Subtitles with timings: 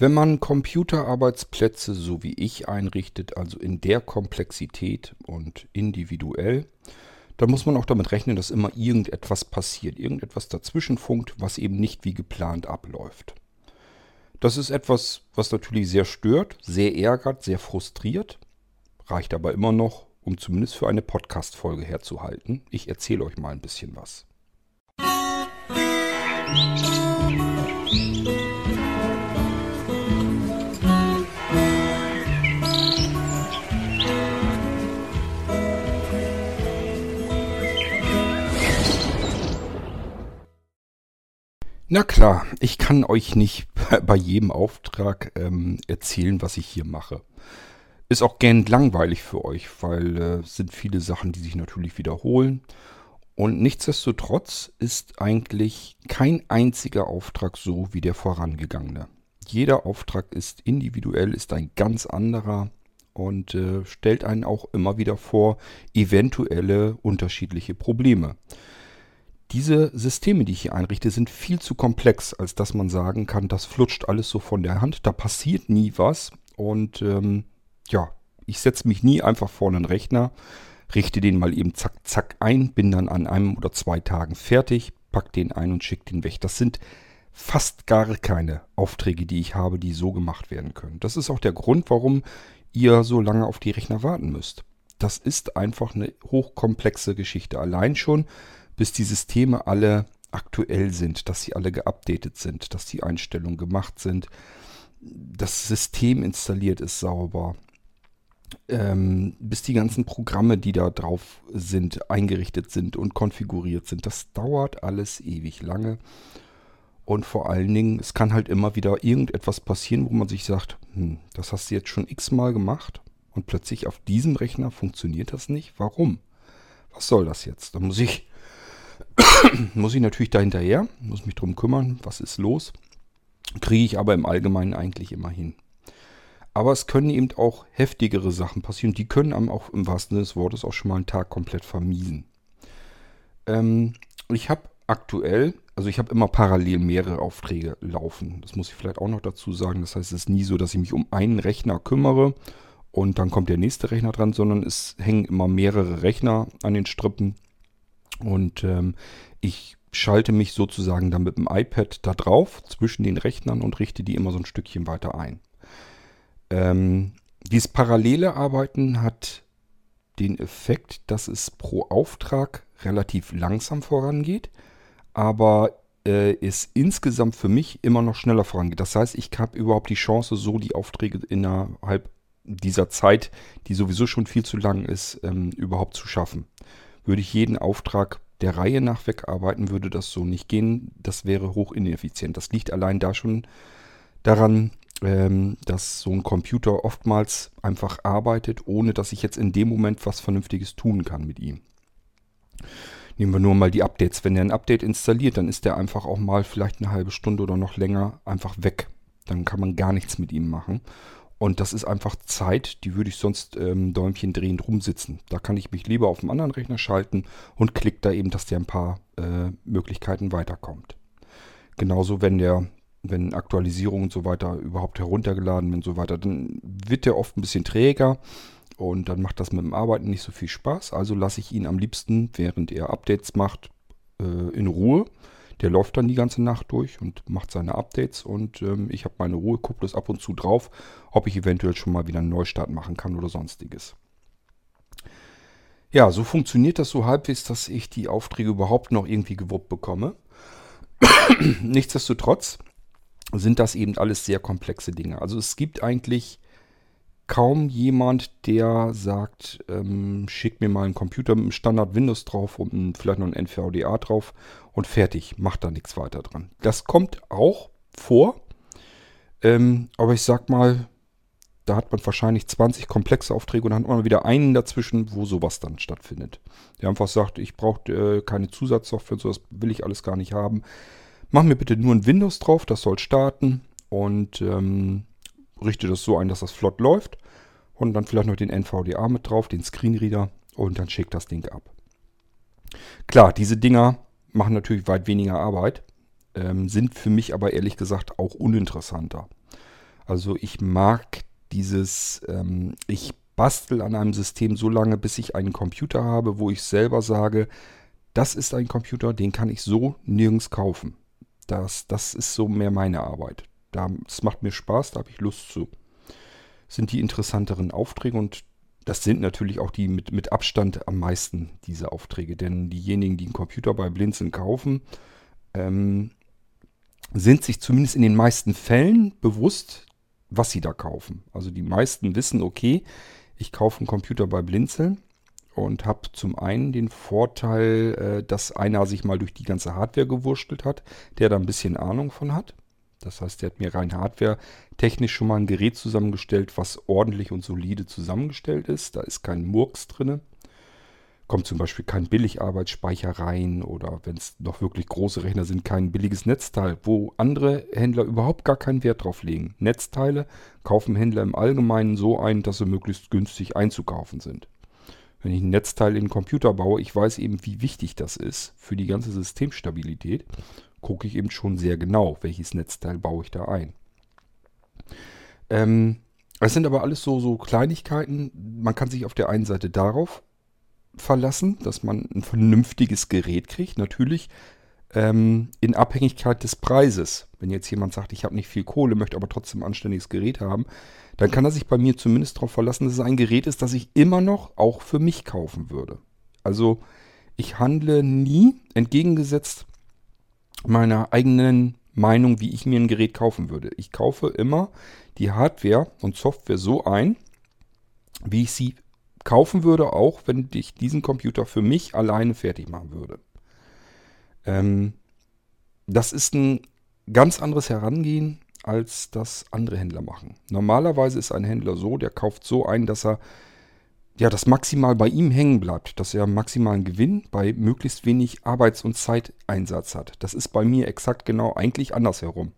[0.00, 6.64] Wenn man Computerarbeitsplätze so wie ich einrichtet, also in der Komplexität und individuell,
[7.36, 11.76] dann muss man auch damit rechnen, dass immer irgendetwas passiert, irgendetwas dazwischen funkt, was eben
[11.76, 13.34] nicht wie geplant abläuft.
[14.40, 18.38] Das ist etwas, was natürlich sehr stört, sehr ärgert, sehr frustriert,
[19.06, 22.62] reicht aber immer noch, um zumindest für eine Podcast-Folge herzuhalten.
[22.70, 24.24] Ich erzähle euch mal ein bisschen was.
[41.92, 43.66] Na klar, ich kann euch nicht
[44.06, 47.20] bei jedem Auftrag ähm, erzählen, was ich hier mache.
[48.08, 51.98] Ist auch gern langweilig für euch, weil es äh, sind viele Sachen, die sich natürlich
[51.98, 52.62] wiederholen.
[53.34, 59.08] Und nichtsdestotrotz ist eigentlich kein einziger Auftrag so wie der vorangegangene.
[59.48, 62.70] Jeder Auftrag ist individuell, ist ein ganz anderer
[63.14, 65.56] und äh, stellt einen auch immer wieder vor
[65.92, 68.36] eventuelle unterschiedliche Probleme.
[69.52, 73.48] Diese Systeme, die ich hier einrichte, sind viel zu komplex, als dass man sagen kann,
[73.48, 76.30] das flutscht alles so von der Hand, da passiert nie was.
[76.56, 77.44] Und ähm,
[77.88, 78.10] ja,
[78.46, 80.30] ich setze mich nie einfach vor einen Rechner,
[80.94, 84.92] richte den mal eben zack, zack ein, bin dann an einem oder zwei Tagen fertig,
[85.10, 86.40] pack den ein und schicke den weg.
[86.40, 86.78] Das sind
[87.32, 91.00] fast gar keine Aufträge, die ich habe, die so gemacht werden können.
[91.00, 92.22] Das ist auch der Grund, warum
[92.72, 94.64] ihr so lange auf die Rechner warten müsst.
[94.98, 97.58] Das ist einfach eine hochkomplexe Geschichte.
[97.58, 98.26] Allein schon,
[98.80, 103.98] bis die Systeme alle aktuell sind, dass sie alle geupdatet sind, dass die Einstellungen gemacht
[103.98, 104.26] sind,
[105.02, 107.56] das System installiert ist sauber,
[108.68, 114.06] ähm, bis die ganzen Programme, die da drauf sind, eingerichtet sind und konfiguriert sind.
[114.06, 115.98] Das dauert alles ewig lange.
[117.04, 120.78] Und vor allen Dingen, es kann halt immer wieder irgendetwas passieren, wo man sich sagt,
[120.94, 125.50] hm, das hast du jetzt schon x-mal gemacht und plötzlich auf diesem Rechner funktioniert das
[125.50, 125.74] nicht.
[125.76, 126.18] Warum?
[126.94, 127.74] Was soll das jetzt?
[127.74, 128.26] Da muss ich
[129.74, 132.72] muss ich natürlich da hinterher, muss mich drum kümmern, was ist los.
[133.60, 135.54] Kriege ich aber im Allgemeinen eigentlich immer hin.
[136.52, 138.94] Aber es können eben auch heftigere Sachen passieren.
[138.94, 141.64] Die können einem auch im wahrsten Sinne des Wortes auch schon mal einen Tag komplett
[141.64, 142.24] vermiesen.
[143.46, 143.94] Ähm,
[144.28, 148.40] ich habe aktuell, also ich habe immer parallel mehrere Aufträge laufen.
[148.42, 149.80] Das muss ich vielleicht auch noch dazu sagen.
[149.80, 152.34] Das heißt, es ist nie so, dass ich mich um einen Rechner kümmere
[152.90, 156.86] und dann kommt der nächste Rechner dran, sondern es hängen immer mehrere Rechner an den
[156.86, 157.36] Strippen
[158.24, 158.94] und ähm,
[159.40, 164.02] ich schalte mich sozusagen dann mit dem iPad da drauf zwischen den Rechnern und richte
[164.02, 165.40] die immer so ein Stückchen weiter ein.
[166.50, 169.42] Ähm, dieses parallele Arbeiten hat
[170.18, 174.50] den Effekt, dass es pro Auftrag relativ langsam vorangeht,
[175.14, 178.80] aber äh, es insgesamt für mich immer noch schneller vorangeht.
[178.80, 182.10] Das heißt, ich habe überhaupt die Chance, so die Aufträge innerhalb
[182.44, 183.30] dieser Zeit,
[183.66, 186.46] die sowieso schon viel zu lang ist, ähm, überhaupt zu schaffen.
[187.04, 190.92] Würde ich jeden Auftrag der Reihe nach wegarbeiten, würde das so nicht gehen.
[190.96, 192.36] Das wäre hoch ineffizient.
[192.36, 193.46] Das liegt allein da schon
[194.22, 194.70] daran,
[195.02, 200.04] ähm, dass so ein Computer oftmals einfach arbeitet, ohne dass ich jetzt in dem Moment
[200.06, 201.60] was Vernünftiges tun kann mit ihm.
[203.16, 204.24] Nehmen wir nur mal die Updates.
[204.24, 207.42] Wenn er ein Update installiert, dann ist er einfach auch mal vielleicht eine halbe Stunde
[207.42, 208.88] oder noch länger einfach weg.
[209.26, 210.80] Dann kann man gar nichts mit ihm machen.
[211.40, 215.20] Und das ist einfach Zeit, die würde ich sonst ähm, Däumchen drehend rumsitzen.
[215.30, 217.24] Da kann ich mich lieber auf einem anderen Rechner schalten
[217.56, 220.96] und klicke da eben, dass der ein paar äh, Möglichkeiten weiterkommt.
[221.78, 222.66] Genauso, wenn der,
[223.02, 227.40] wenn Aktualisierungen und so weiter überhaupt heruntergeladen und so weiter, dann wird der oft ein
[227.40, 228.18] bisschen träger
[228.76, 230.92] und dann macht das mit dem Arbeiten nicht so viel Spaß.
[230.92, 233.70] Also lasse ich ihn am liebsten, während er Updates macht,
[234.20, 235.06] äh, in Ruhe
[235.60, 239.14] der läuft dann die ganze Nacht durch und macht seine Updates und ähm, ich habe
[239.18, 240.70] meine Ruhe, gucke das ab und zu drauf,
[241.10, 243.94] ob ich eventuell schon mal wieder einen Neustart machen kann oder sonstiges.
[245.92, 250.14] Ja, so funktioniert das so halbwegs, dass ich die Aufträge überhaupt noch irgendwie gewuppt bekomme.
[251.62, 252.58] Nichtsdestotrotz
[253.32, 255.20] sind das eben alles sehr komplexe Dinge.
[255.20, 256.39] Also es gibt eigentlich
[257.30, 262.58] kaum jemand, der sagt, ähm, schick mir mal einen Computer mit einem Standard Windows drauf
[262.58, 264.34] und vielleicht noch ein NVDA drauf
[264.72, 266.50] und fertig, macht da nichts weiter dran.
[266.60, 268.40] Das kommt auch vor,
[269.42, 270.88] ähm, aber ich sag mal,
[271.66, 275.24] da hat man wahrscheinlich 20 komplexe Aufträge und dann hat man wieder einen dazwischen, wo
[275.24, 276.40] sowas dann stattfindet.
[276.82, 280.32] Der einfach sagt, ich brauche äh, keine Zusatzsoftware und sowas will ich alles gar nicht
[280.32, 280.62] haben.
[281.30, 285.04] Mach mir bitte nur ein Windows drauf, das soll starten und ähm,
[285.64, 287.18] richte das so ein, dass das flott läuft.
[287.74, 291.46] Und dann vielleicht noch den NVDA mit drauf, den Screenreader und dann schickt das Ding
[291.48, 291.62] ab.
[293.06, 293.98] Klar, diese Dinger
[294.32, 295.82] machen natürlich weit weniger Arbeit,
[296.34, 299.28] ähm, sind für mich aber ehrlich gesagt auch uninteressanter.
[300.04, 301.22] Also ich mag
[301.52, 306.50] dieses, ähm, ich bastel an einem System so lange, bis ich einen Computer habe, wo
[306.50, 307.48] ich selber sage,
[308.12, 310.96] das ist ein Computer, den kann ich so nirgends kaufen.
[311.46, 313.44] Das, das ist so mehr meine Arbeit.
[313.72, 315.68] Das macht mir Spaß, da habe ich Lust zu.
[316.68, 318.44] Sind die interessanteren Aufträge und
[318.84, 322.36] das sind natürlich auch die mit, mit Abstand am meisten, diese Aufträge.
[322.36, 324.82] Denn diejenigen, die einen Computer bei Blinzeln kaufen,
[325.54, 326.10] ähm,
[327.12, 329.86] sind sich zumindest in den meisten Fällen bewusst,
[330.30, 331.24] was sie da kaufen.
[331.32, 332.84] Also die meisten wissen, okay,
[333.36, 334.98] ich kaufe einen Computer bei Blinzeln
[335.54, 340.06] und habe zum einen den Vorteil, äh, dass einer sich mal durch die ganze Hardware
[340.06, 340.82] gewurschtelt hat,
[341.18, 342.54] der da ein bisschen Ahnung von hat.
[343.00, 344.38] Das heißt, der hat mir rein Hardware
[344.76, 348.96] technisch schon mal ein Gerät zusammengestellt, was ordentlich und solide zusammengestellt ist.
[348.96, 350.20] Da ist kein Murks drin.
[351.26, 355.92] Kommt zum Beispiel kein Billigarbeitsspeicher rein oder wenn es noch wirklich große Rechner sind, kein
[355.92, 359.54] billiges Netzteil, wo andere Händler überhaupt gar keinen Wert drauf legen.
[359.60, 360.26] Netzteile
[360.64, 364.48] kaufen Händler im Allgemeinen so ein, dass sie möglichst günstig einzukaufen sind.
[365.22, 368.54] Wenn ich ein Netzteil in den Computer baue, ich weiß eben, wie wichtig das ist
[368.56, 370.24] für die ganze Systemstabilität,
[370.80, 373.74] gucke ich eben schon sehr genau, welches Netzteil baue ich da ein.
[375.48, 375.96] Ähm,
[376.40, 378.30] es sind aber alles so, so Kleinigkeiten.
[378.62, 380.22] Man kann sich auf der einen Seite darauf
[380.96, 383.78] verlassen, dass man ein vernünftiges Gerät kriegt.
[383.78, 384.28] Natürlich
[384.94, 387.28] ähm, in Abhängigkeit des Preises.
[387.38, 390.40] Wenn jetzt jemand sagt, ich habe nicht viel Kohle, möchte aber trotzdem ein anständiges Gerät
[390.40, 390.66] haben,
[391.16, 393.74] dann kann er sich bei mir zumindest darauf verlassen, dass es ein Gerät ist, das
[393.74, 395.98] ich immer noch auch für mich kaufen würde.
[396.42, 396.80] Also
[397.36, 399.66] ich handle nie entgegengesetzt
[400.66, 403.70] meiner eigenen Meinung, wie ich mir ein Gerät kaufen würde.
[403.76, 404.70] Ich kaufe immer
[405.18, 407.16] die Hardware und Software so ein,
[408.24, 408.74] wie ich sie
[409.24, 413.18] kaufen würde, auch wenn ich diesen Computer für mich alleine fertig machen würde.
[414.46, 414.94] Ähm,
[415.86, 416.60] das ist ein
[417.12, 420.34] ganz anderes Herangehen als das andere Händler machen.
[420.50, 423.18] Normalerweise ist ein Händler so, der kauft so ein, dass er
[424.20, 428.84] ja das maximal bei ihm hängen bleibt, dass er maximalen Gewinn bei möglichst wenig Arbeits-
[428.84, 430.12] und Zeiteinsatz hat.
[430.20, 432.52] Das ist bei mir exakt genau eigentlich andersherum.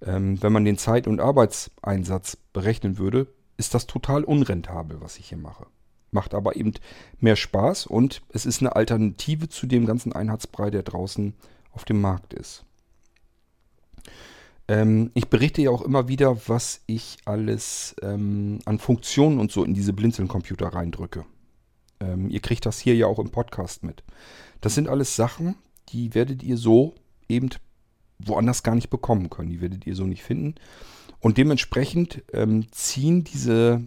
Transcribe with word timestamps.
Ähm, 0.00 0.42
wenn 0.42 0.52
man 0.52 0.64
den 0.64 0.78
Zeit- 0.78 1.06
und 1.06 1.20
Arbeitseinsatz 1.20 2.38
berechnen 2.52 2.98
würde, 2.98 3.28
ist 3.58 3.74
das 3.74 3.86
total 3.86 4.24
unrentabel, 4.24 5.00
was 5.00 5.18
ich 5.18 5.28
hier 5.28 5.38
mache. 5.38 5.66
Macht 6.10 6.34
aber 6.34 6.56
eben 6.56 6.72
mehr 7.20 7.36
Spaß 7.36 7.86
und 7.86 8.22
es 8.30 8.46
ist 8.46 8.60
eine 8.60 8.76
Alternative 8.76 9.48
zu 9.48 9.66
dem 9.66 9.84
ganzen 9.84 10.12
Einheitsbrei, 10.14 10.70
der 10.70 10.82
draußen 10.82 11.34
auf 11.72 11.84
dem 11.84 12.00
Markt 12.00 12.32
ist. 12.32 12.64
Ähm, 14.68 15.10
ich 15.14 15.28
berichte 15.28 15.62
ja 15.62 15.70
auch 15.70 15.82
immer 15.82 16.08
wieder, 16.08 16.48
was 16.48 16.82
ich 16.86 17.18
alles 17.24 17.94
ähm, 18.02 18.58
an 18.64 18.78
Funktionen 18.78 19.38
und 19.38 19.52
so 19.52 19.64
in 19.64 19.74
diese 19.74 19.92
Blinzeln-Computer 19.92 20.68
reindrücke. 20.68 21.24
Ähm, 22.00 22.28
ihr 22.30 22.40
kriegt 22.40 22.66
das 22.66 22.78
hier 22.78 22.94
ja 22.94 23.06
auch 23.06 23.18
im 23.18 23.30
Podcast 23.30 23.84
mit. 23.84 24.02
Das 24.60 24.74
sind 24.74 24.88
alles 24.88 25.16
Sachen, 25.16 25.54
die 25.90 26.14
werdet 26.14 26.42
ihr 26.42 26.56
so 26.56 26.94
eben 27.28 27.50
woanders 28.18 28.62
gar 28.62 28.74
nicht 28.74 28.90
bekommen 28.90 29.30
können. 29.30 29.50
Die 29.50 29.60
werdet 29.60 29.86
ihr 29.86 29.94
so 29.94 30.04
nicht 30.04 30.22
finden. 30.22 30.54
Und 31.20 31.38
dementsprechend 31.38 32.22
ähm, 32.32 32.70
ziehen 32.72 33.24
diese 33.24 33.82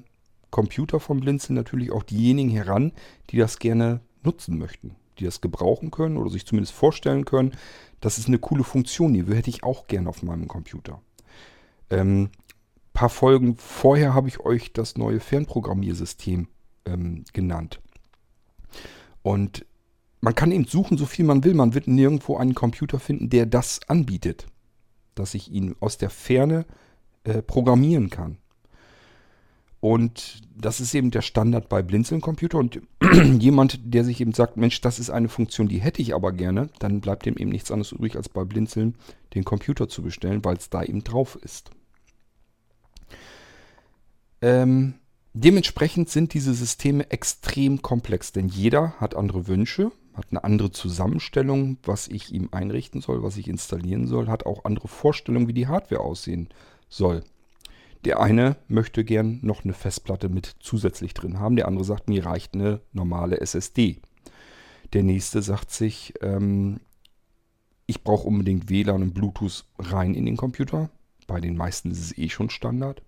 Computer 0.50 1.00
vom 1.00 1.20
Blinzeln 1.20 1.56
natürlich 1.56 1.92
auch 1.92 2.04
diejenigen 2.04 2.50
heran, 2.50 2.92
die 3.30 3.38
das 3.38 3.60
gerne 3.60 4.02
nutzen 4.24 4.58
möchten, 4.58 4.96
die 5.19 5.25
das 5.25 5.42
gebrauchen 5.42 5.92
können 5.92 6.18
oder 6.18 6.30
sich 6.30 6.45
zumindest 6.45 6.74
vorstellen 6.74 7.25
können, 7.25 7.54
das 8.01 8.18
ist 8.18 8.27
eine 8.27 8.39
coole 8.39 8.63
Funktion, 8.63 9.13
die 9.13 9.25
hätte 9.25 9.50
ich 9.50 9.63
auch 9.63 9.88
gerne 9.88 10.10
auf 10.10 10.24
meinem 10.24 10.48
Computer. 10.48 11.01
Ähm, 11.89 12.30
paar 12.94 13.10
Folgen 13.10 13.56
vorher 13.56 14.13
habe 14.13 14.27
ich 14.27 14.39
euch 14.42 14.74
das 14.74 14.98
neue 14.98 15.19
Fernprogrammiersystem 15.19 16.48
ähm, 16.86 17.24
genannt. 17.33 17.80
Und 19.21 19.66
man 20.21 20.36
kann 20.36 20.51
eben 20.51 20.66
suchen, 20.66 20.98
so 20.98 21.06
viel 21.06 21.25
man 21.25 21.44
will. 21.44 21.54
Man 21.54 21.74
wird 21.74 21.88
nirgendwo 21.88 22.38
einen 22.38 22.56
Computer 22.56 23.00
finden, 23.00 23.30
der 23.30 23.45
das 23.45 23.80
anbietet. 23.88 24.48
Dass 25.16 25.33
ich 25.33 25.51
ihn 25.51 25.75
aus 25.80 25.98
der 25.98 26.10
Ferne 26.10 26.66
äh, 27.24 27.42
programmieren 27.42 28.10
kann. 28.10 28.38
Und 29.81 30.42
das 30.56 30.81
ist 30.81 30.94
eben 30.94 31.10
der 31.10 31.22
Standard 31.22 31.70
bei 31.70 31.81
Blinzeln-Computer. 31.81 32.58
Und 32.58 32.81
jemand, 33.40 33.80
der 33.84 34.04
sich 34.04 34.20
eben 34.20 34.34
sagt, 34.34 34.58
Mensch, 34.58 34.81
das 34.81 35.00
ist 35.00 35.10
eine 35.10 35.30
Funktion, 35.30 35.70
die 35.70 35.80
hätte 35.80 36.02
ich 36.02 36.14
aber 36.14 36.34
gerne, 36.34 36.70
dann 36.80 37.00
bleibt 37.00 37.26
dem 37.26 37.38
eben 37.38 37.50
nichts 37.50 37.72
anderes 37.72 37.94
übrig, 37.94 38.16
als 38.16 38.28
bei 38.28 38.44
Blinzeln 38.44 38.96
den 39.36 39.46
Computer 39.46 39.88
zu 39.88 40.02
bestellen, 40.02 40.44
weil 40.44 40.58
es 40.58 40.70
da 40.70 40.84
eben 40.84 41.04
drauf 41.04 41.38
ist. 41.42 41.72
Ähm, 44.42 44.95
dementsprechend 45.33 46.09
sind 46.09 46.33
diese 46.33 46.54
Systeme 46.54 47.09
extrem 47.09 47.81
komplex, 47.81 48.33
denn 48.33 48.50
jeder 48.50 48.94
hat 49.00 49.16
andere 49.16 49.48
Wünsche, 49.48 49.92
hat 50.14 50.28
eine 50.31 50.44
andere 50.44 50.71
Zusammenstellung, 50.71 51.78
was 51.83 52.09
ich 52.09 52.33
ihm 52.33 52.50
einrichten 52.52 53.00
soll, 53.00 53.24
was 53.24 53.38
ich 53.38 53.48
installieren 53.48 54.07
soll, 54.07 54.28
hat 54.28 54.45
auch 54.45 54.66
andere 54.66 54.90
Vorstellungen, 54.90 55.48
wie 55.48 55.54
die 55.54 55.68
Hardware 55.68 56.02
aussehen 56.02 56.50
soll. 56.90 57.24
Der 58.06 58.20
eine 58.22 58.56
möchte 58.68 59.04
gern 59.04 59.40
noch 59.42 59.64
eine 59.64 59.74
Festplatte 59.74 60.30
mit 60.30 60.56
zusätzlich 60.60 61.14
drin 61.14 61.40
haben. 61.40 61.56
Der 61.56 61.68
andere 61.68 61.84
sagt, 61.84 62.08
mir 62.08 62.26
reicht 62.26 62.54
eine 62.54 62.82
normale 62.94 63.42
SSD. 63.42 64.00
Der 64.94 65.04
nächste 65.04 65.42
sagt 65.42 65.72
sich, 65.72 66.14
ähm, 66.22 66.80
ich 67.86 68.04
brauche 68.04 68.28
unbedingt 68.28 68.70
WLAN 68.70 69.02
und 69.02 69.14
Bluetooth 69.14 69.66
rein 69.78 70.14
in 70.14 70.26
den 70.26 70.38
Computer. 70.38 70.90
Bei 71.28 71.42
den 71.42 71.58
meisten 71.58 71.92
ist 71.92 72.00
es 72.00 72.18
eh 72.18 72.30
schon 72.30 72.50
Standard. 72.50 73.02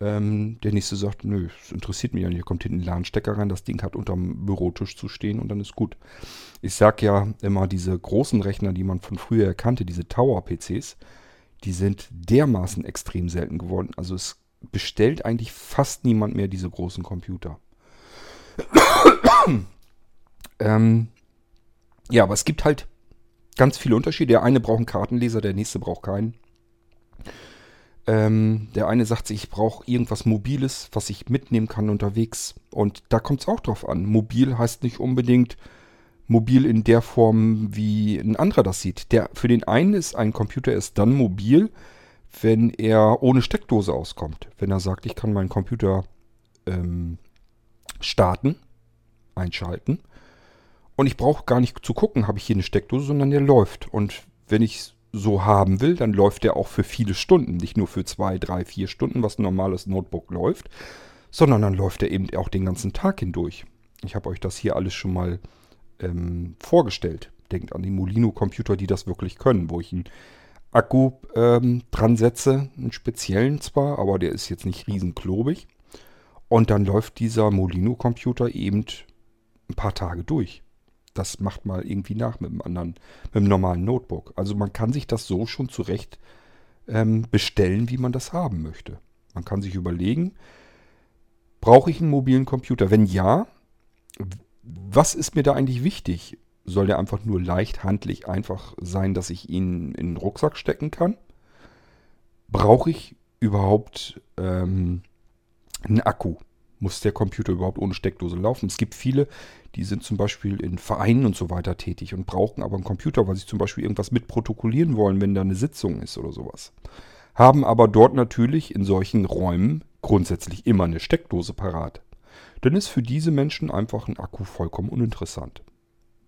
Ähm, 0.00 0.60
der 0.62 0.72
nächste 0.72 0.94
sagt, 0.94 1.24
nö, 1.24 1.48
das 1.60 1.72
interessiert 1.72 2.14
mich 2.14 2.22
ja 2.22 2.28
nicht. 2.28 2.36
Hier 2.36 2.44
kommt 2.44 2.62
hinten 2.62 2.80
ein 2.80 2.84
LAN-Stecker 2.84 3.36
rein, 3.36 3.48
das 3.48 3.64
Ding 3.64 3.82
hat 3.82 3.96
unterm 3.96 4.46
Bürotisch 4.46 4.96
zu 4.96 5.08
stehen 5.08 5.40
und 5.40 5.48
dann 5.48 5.60
ist 5.60 5.74
gut. 5.74 5.96
Ich 6.62 6.74
sag 6.74 7.02
ja 7.02 7.32
immer, 7.42 7.66
diese 7.66 7.98
großen 7.98 8.40
Rechner, 8.42 8.72
die 8.72 8.84
man 8.84 9.00
von 9.00 9.18
früher 9.18 9.46
erkannte, 9.46 9.84
diese 9.84 10.06
Tower-PCs, 10.06 10.96
die 11.64 11.72
sind 11.72 12.08
dermaßen 12.10 12.84
extrem 12.84 13.28
selten 13.28 13.58
geworden. 13.58 13.90
Also 13.96 14.14
es 14.14 14.36
bestellt 14.72 15.24
eigentlich 15.24 15.52
fast 15.52 16.04
niemand 16.04 16.34
mehr 16.34 16.48
diese 16.48 16.68
großen 16.68 17.02
Computer. 17.02 17.58
ähm, 20.58 21.08
ja, 22.10 22.22
aber 22.22 22.34
es 22.34 22.44
gibt 22.44 22.64
halt 22.64 22.86
ganz 23.56 23.78
viele 23.78 23.96
Unterschiede. 23.96 24.32
Der 24.32 24.42
eine 24.42 24.60
braucht 24.60 24.78
einen 24.78 24.86
Kartenleser, 24.86 25.40
der 25.40 25.54
nächste 25.54 25.78
braucht 25.78 26.02
keinen. 26.02 26.34
Ähm, 28.06 28.68
der 28.74 28.88
eine 28.88 29.04
sagt 29.04 29.26
sich, 29.26 29.44
ich 29.44 29.50
brauche 29.50 29.84
irgendwas 29.86 30.24
Mobiles, 30.24 30.88
was 30.92 31.10
ich 31.10 31.28
mitnehmen 31.28 31.68
kann 31.68 31.90
unterwegs. 31.90 32.54
Und 32.70 33.02
da 33.10 33.20
kommt 33.20 33.42
es 33.42 33.48
auch 33.48 33.60
drauf 33.60 33.86
an. 33.86 34.06
Mobil 34.06 34.56
heißt 34.56 34.82
nicht 34.82 34.98
unbedingt 34.98 35.58
mobil 36.28 36.66
in 36.66 36.84
der 36.84 37.02
Form, 37.02 37.74
wie 37.74 38.18
ein 38.18 38.36
anderer 38.36 38.62
das 38.62 38.80
sieht. 38.80 39.12
Der, 39.12 39.30
für 39.32 39.48
den 39.48 39.64
einen 39.64 39.94
ist 39.94 40.14
ein 40.14 40.32
Computer 40.32 40.72
erst 40.72 40.98
dann 40.98 41.14
mobil, 41.14 41.70
wenn 42.42 42.70
er 42.70 43.22
ohne 43.22 43.42
Steckdose 43.42 43.92
auskommt. 43.92 44.48
Wenn 44.58 44.70
er 44.70 44.80
sagt, 44.80 45.06
ich 45.06 45.14
kann 45.14 45.32
meinen 45.32 45.48
Computer 45.48 46.04
ähm, 46.66 47.18
starten, 48.00 48.56
einschalten. 49.34 50.00
Und 50.96 51.06
ich 51.06 51.16
brauche 51.16 51.44
gar 51.44 51.60
nicht 51.60 51.84
zu 51.84 51.94
gucken, 51.94 52.28
habe 52.28 52.38
ich 52.38 52.44
hier 52.44 52.56
eine 52.56 52.62
Steckdose, 52.62 53.06
sondern 53.06 53.30
der 53.30 53.40
läuft. 53.40 53.92
Und 53.92 54.22
wenn 54.48 54.62
ich 54.62 54.94
so 55.12 55.44
haben 55.44 55.80
will, 55.80 55.94
dann 55.94 56.12
läuft 56.12 56.44
der 56.44 56.56
auch 56.56 56.66
für 56.66 56.84
viele 56.84 57.14
Stunden. 57.14 57.56
Nicht 57.56 57.76
nur 57.76 57.86
für 57.86 58.04
zwei, 58.04 58.38
drei, 58.38 58.64
vier 58.64 58.88
Stunden, 58.88 59.22
was 59.22 59.38
ein 59.38 59.42
normales 59.42 59.86
Notebook 59.86 60.30
läuft, 60.30 60.68
sondern 61.30 61.62
dann 61.62 61.74
läuft 61.74 62.02
er 62.02 62.10
eben 62.10 62.28
auch 62.36 62.48
den 62.48 62.66
ganzen 62.66 62.92
Tag 62.92 63.20
hindurch. 63.20 63.64
Ich 64.04 64.14
habe 64.14 64.28
euch 64.28 64.40
das 64.40 64.56
hier 64.56 64.76
alles 64.76 64.92
schon 64.92 65.12
mal 65.12 65.38
ähm, 66.00 66.56
vorgestellt. 66.60 67.30
Denkt 67.50 67.74
an 67.74 67.82
die 67.82 67.90
Molino-Computer, 67.90 68.76
die 68.76 68.86
das 68.86 69.06
wirklich 69.06 69.38
können, 69.38 69.70
wo 69.70 69.80
ich 69.80 69.92
einen 69.92 70.04
Akku 70.70 71.12
ähm, 71.34 71.82
dran 71.90 72.16
setze, 72.16 72.70
einen 72.76 72.92
speziellen 72.92 73.60
zwar, 73.60 73.98
aber 73.98 74.18
der 74.18 74.32
ist 74.32 74.48
jetzt 74.48 74.66
nicht 74.66 74.86
riesenklobig. 74.86 75.66
Und 76.48 76.70
dann 76.70 76.84
läuft 76.84 77.18
dieser 77.18 77.50
Molino-Computer 77.50 78.54
eben 78.54 78.84
ein 79.68 79.74
paar 79.74 79.94
Tage 79.94 80.24
durch. 80.24 80.62
Das 81.14 81.40
macht 81.40 81.66
mal 81.66 81.82
irgendwie 81.82 82.14
nach 82.14 82.40
mit 82.40 82.50
einem 82.50 82.62
anderen, 82.62 82.94
mit 83.24 83.36
einem 83.36 83.48
normalen 83.48 83.84
Notebook. 83.84 84.32
Also 84.36 84.54
man 84.54 84.72
kann 84.72 84.92
sich 84.92 85.06
das 85.06 85.26
so 85.26 85.46
schon 85.46 85.68
zurecht 85.68 86.18
ähm, 86.86 87.26
bestellen, 87.30 87.88
wie 87.90 87.98
man 87.98 88.12
das 88.12 88.32
haben 88.32 88.62
möchte. 88.62 88.98
Man 89.34 89.44
kann 89.44 89.62
sich 89.62 89.74
überlegen, 89.74 90.34
brauche 91.60 91.90
ich 91.90 92.00
einen 92.00 92.10
mobilen 92.10 92.44
Computer? 92.44 92.90
Wenn 92.90 93.04
ja, 93.04 93.46
was 94.90 95.14
ist 95.14 95.34
mir 95.34 95.42
da 95.42 95.54
eigentlich 95.54 95.84
wichtig? 95.84 96.38
Soll 96.64 96.86
der 96.86 96.98
einfach 96.98 97.24
nur 97.24 97.40
leicht 97.40 97.84
handlich 97.84 98.28
einfach 98.28 98.74
sein, 98.80 99.14
dass 99.14 99.30
ich 99.30 99.48
ihn 99.48 99.92
in 99.92 100.08
den 100.08 100.16
Rucksack 100.16 100.56
stecken 100.56 100.90
kann? 100.90 101.16
Brauche 102.48 102.90
ich 102.90 103.16
überhaupt 103.40 104.20
ähm, 104.36 105.02
einen 105.82 106.00
Akku? 106.00 106.36
Muss 106.80 107.00
der 107.00 107.12
Computer 107.12 107.52
überhaupt 107.52 107.78
ohne 107.78 107.94
Steckdose 107.94 108.36
laufen? 108.36 108.66
Es 108.66 108.76
gibt 108.76 108.94
viele, 108.94 109.26
die 109.74 109.84
sind 109.84 110.04
zum 110.04 110.16
Beispiel 110.16 110.60
in 110.60 110.78
Vereinen 110.78 111.26
und 111.26 111.36
so 111.36 111.50
weiter 111.50 111.76
tätig 111.76 112.14
und 112.14 112.26
brauchen 112.26 112.62
aber 112.62 112.76
einen 112.76 112.84
Computer, 112.84 113.26
weil 113.26 113.36
sie 113.36 113.46
zum 113.46 113.58
Beispiel 113.58 113.84
irgendwas 113.84 114.12
mitprotokollieren 114.12 114.96
wollen, 114.96 115.20
wenn 115.20 115.34
da 115.34 115.40
eine 115.40 115.56
Sitzung 115.56 116.00
ist 116.00 116.18
oder 116.18 116.32
sowas. 116.32 116.72
Haben 117.34 117.64
aber 117.64 117.88
dort 117.88 118.14
natürlich 118.14 118.74
in 118.74 118.84
solchen 118.84 119.24
Räumen 119.24 119.84
grundsätzlich 120.02 120.66
immer 120.66 120.84
eine 120.84 121.00
Steckdose 121.00 121.52
parat. 121.52 122.02
Dann 122.60 122.74
ist 122.74 122.88
für 122.88 123.02
diese 123.02 123.30
Menschen 123.30 123.70
einfach 123.70 124.08
ein 124.08 124.18
Akku 124.18 124.44
vollkommen 124.44 124.88
uninteressant. 124.88 125.62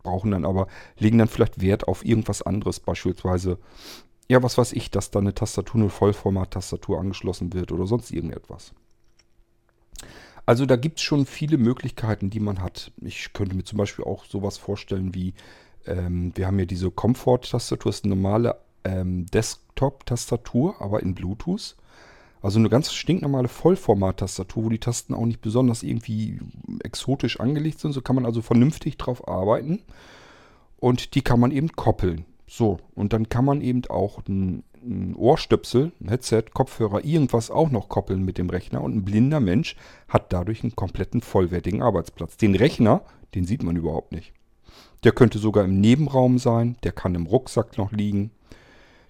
Brauchen 0.03 0.31
dann 0.31 0.45
aber, 0.45 0.67
legen 0.99 1.19
dann 1.19 1.29
vielleicht 1.29 1.61
Wert 1.61 1.87
auf 1.89 2.05
irgendwas 2.05 2.43
anderes, 2.43 2.81
beispielsweise, 2.81 3.59
ja, 4.29 4.43
was 4.43 4.57
weiß 4.57 4.73
ich, 4.73 4.91
dass 4.91 5.11
da 5.11 5.19
eine 5.19 5.35
Tastatur, 5.35 5.81
eine 5.81 5.91
Vollformat-Tastatur 5.91 6.99
angeschlossen 6.99 7.53
wird 7.53 7.73
oder 7.73 7.87
sonst 7.87 8.11
irgendetwas. 8.11 8.73
Also 10.47 10.67
da 10.67 10.77
gibt 10.77 10.99
es 10.99 11.05
schon 11.05 11.27
viele 11.27 11.59
Möglichkeiten, 11.59 12.31
die 12.31 12.41
man 12.41 12.63
hat. 12.63 12.93
Ich 13.01 13.33
könnte 13.33 13.55
mir 13.55 13.65
zum 13.65 13.79
Beispiel 13.79 14.05
auch 14.05 14.25
sowas 14.25 14.57
vorstellen 14.57 15.15
wie, 15.15 15.35
ähm, 15.87 16.33
wir 16.35 16.47
haben 16.47 16.59
ja 16.59 16.65
diese 16.65 16.91
Comfort-Tastatur, 16.91 17.91
ist 17.91 18.05
eine 18.05 18.17
normale 18.17 18.57
ähm, 18.85 19.27
Desktop-Tastatur, 19.27 20.81
aber 20.81 21.03
in 21.03 21.15
Bluetooth. 21.15 21.77
Also 22.43 22.59
eine 22.59 22.71
ganz 22.71 22.93
stinknormale 22.93 23.49
Vollformat-Tastatur, 23.49 24.65
wo 24.65 24.69
die 24.71 24.79
Tasten 24.79 25.15
auch 25.15 25.27
nicht 25.27 25.43
besonders 25.43 25.83
irgendwie 25.83 26.41
exotisch 26.83 27.39
angelegt 27.39 27.81
sind. 27.81 27.93
So 27.93 28.01
kann 28.01 28.17
man 28.17 28.25
also 28.25 28.41
vernünftig 28.41 28.97
drauf 28.97 29.29
arbeiten. 29.29 29.81
Und 30.79 31.15
die 31.15 31.23
kann 31.23 31.41
man 31.41 31.51
eben 31.51 31.73
koppeln. 31.73 32.25
So, 32.47 32.79
und 32.95 33.13
dann 33.13 33.29
kann 33.29 33.45
man 33.45 33.61
eben 33.61 33.83
auch 33.91 34.27
ein, 34.27 34.65
ein 34.83 35.15
Ohrstöpsel, 35.15 35.93
ein 36.01 36.09
Headset, 36.09 36.45
Kopfhörer, 36.53 37.05
irgendwas 37.05 37.51
auch 37.51 37.71
noch 37.71 37.89
koppeln 37.89 38.25
mit 38.25 38.39
dem 38.39 38.51
Rechner. 38.51 38.81
Und 38.81 38.97
ein 38.97 39.05
blinder 39.05 39.39
Mensch 39.39 39.77
hat 40.09 40.33
dadurch 40.33 40.63
einen 40.63 40.75
kompletten 40.75 41.21
vollwertigen 41.21 41.83
Arbeitsplatz. 41.83 42.39
Den 42.39 42.55
Rechner, 42.55 43.03
den 43.35 43.45
sieht 43.45 43.63
man 43.63 43.77
überhaupt 43.77 44.13
nicht. 44.13 44.33
Der 45.05 45.13
könnte 45.13 45.39
sogar 45.39 45.65
im 45.65 45.81
Nebenraum 45.81 46.39
sein, 46.39 46.77
der 46.83 46.93
kann 46.93 47.15
im 47.15 47.27
Rucksack 47.27 47.79
noch 47.79 47.93
liegen, 47.93 48.31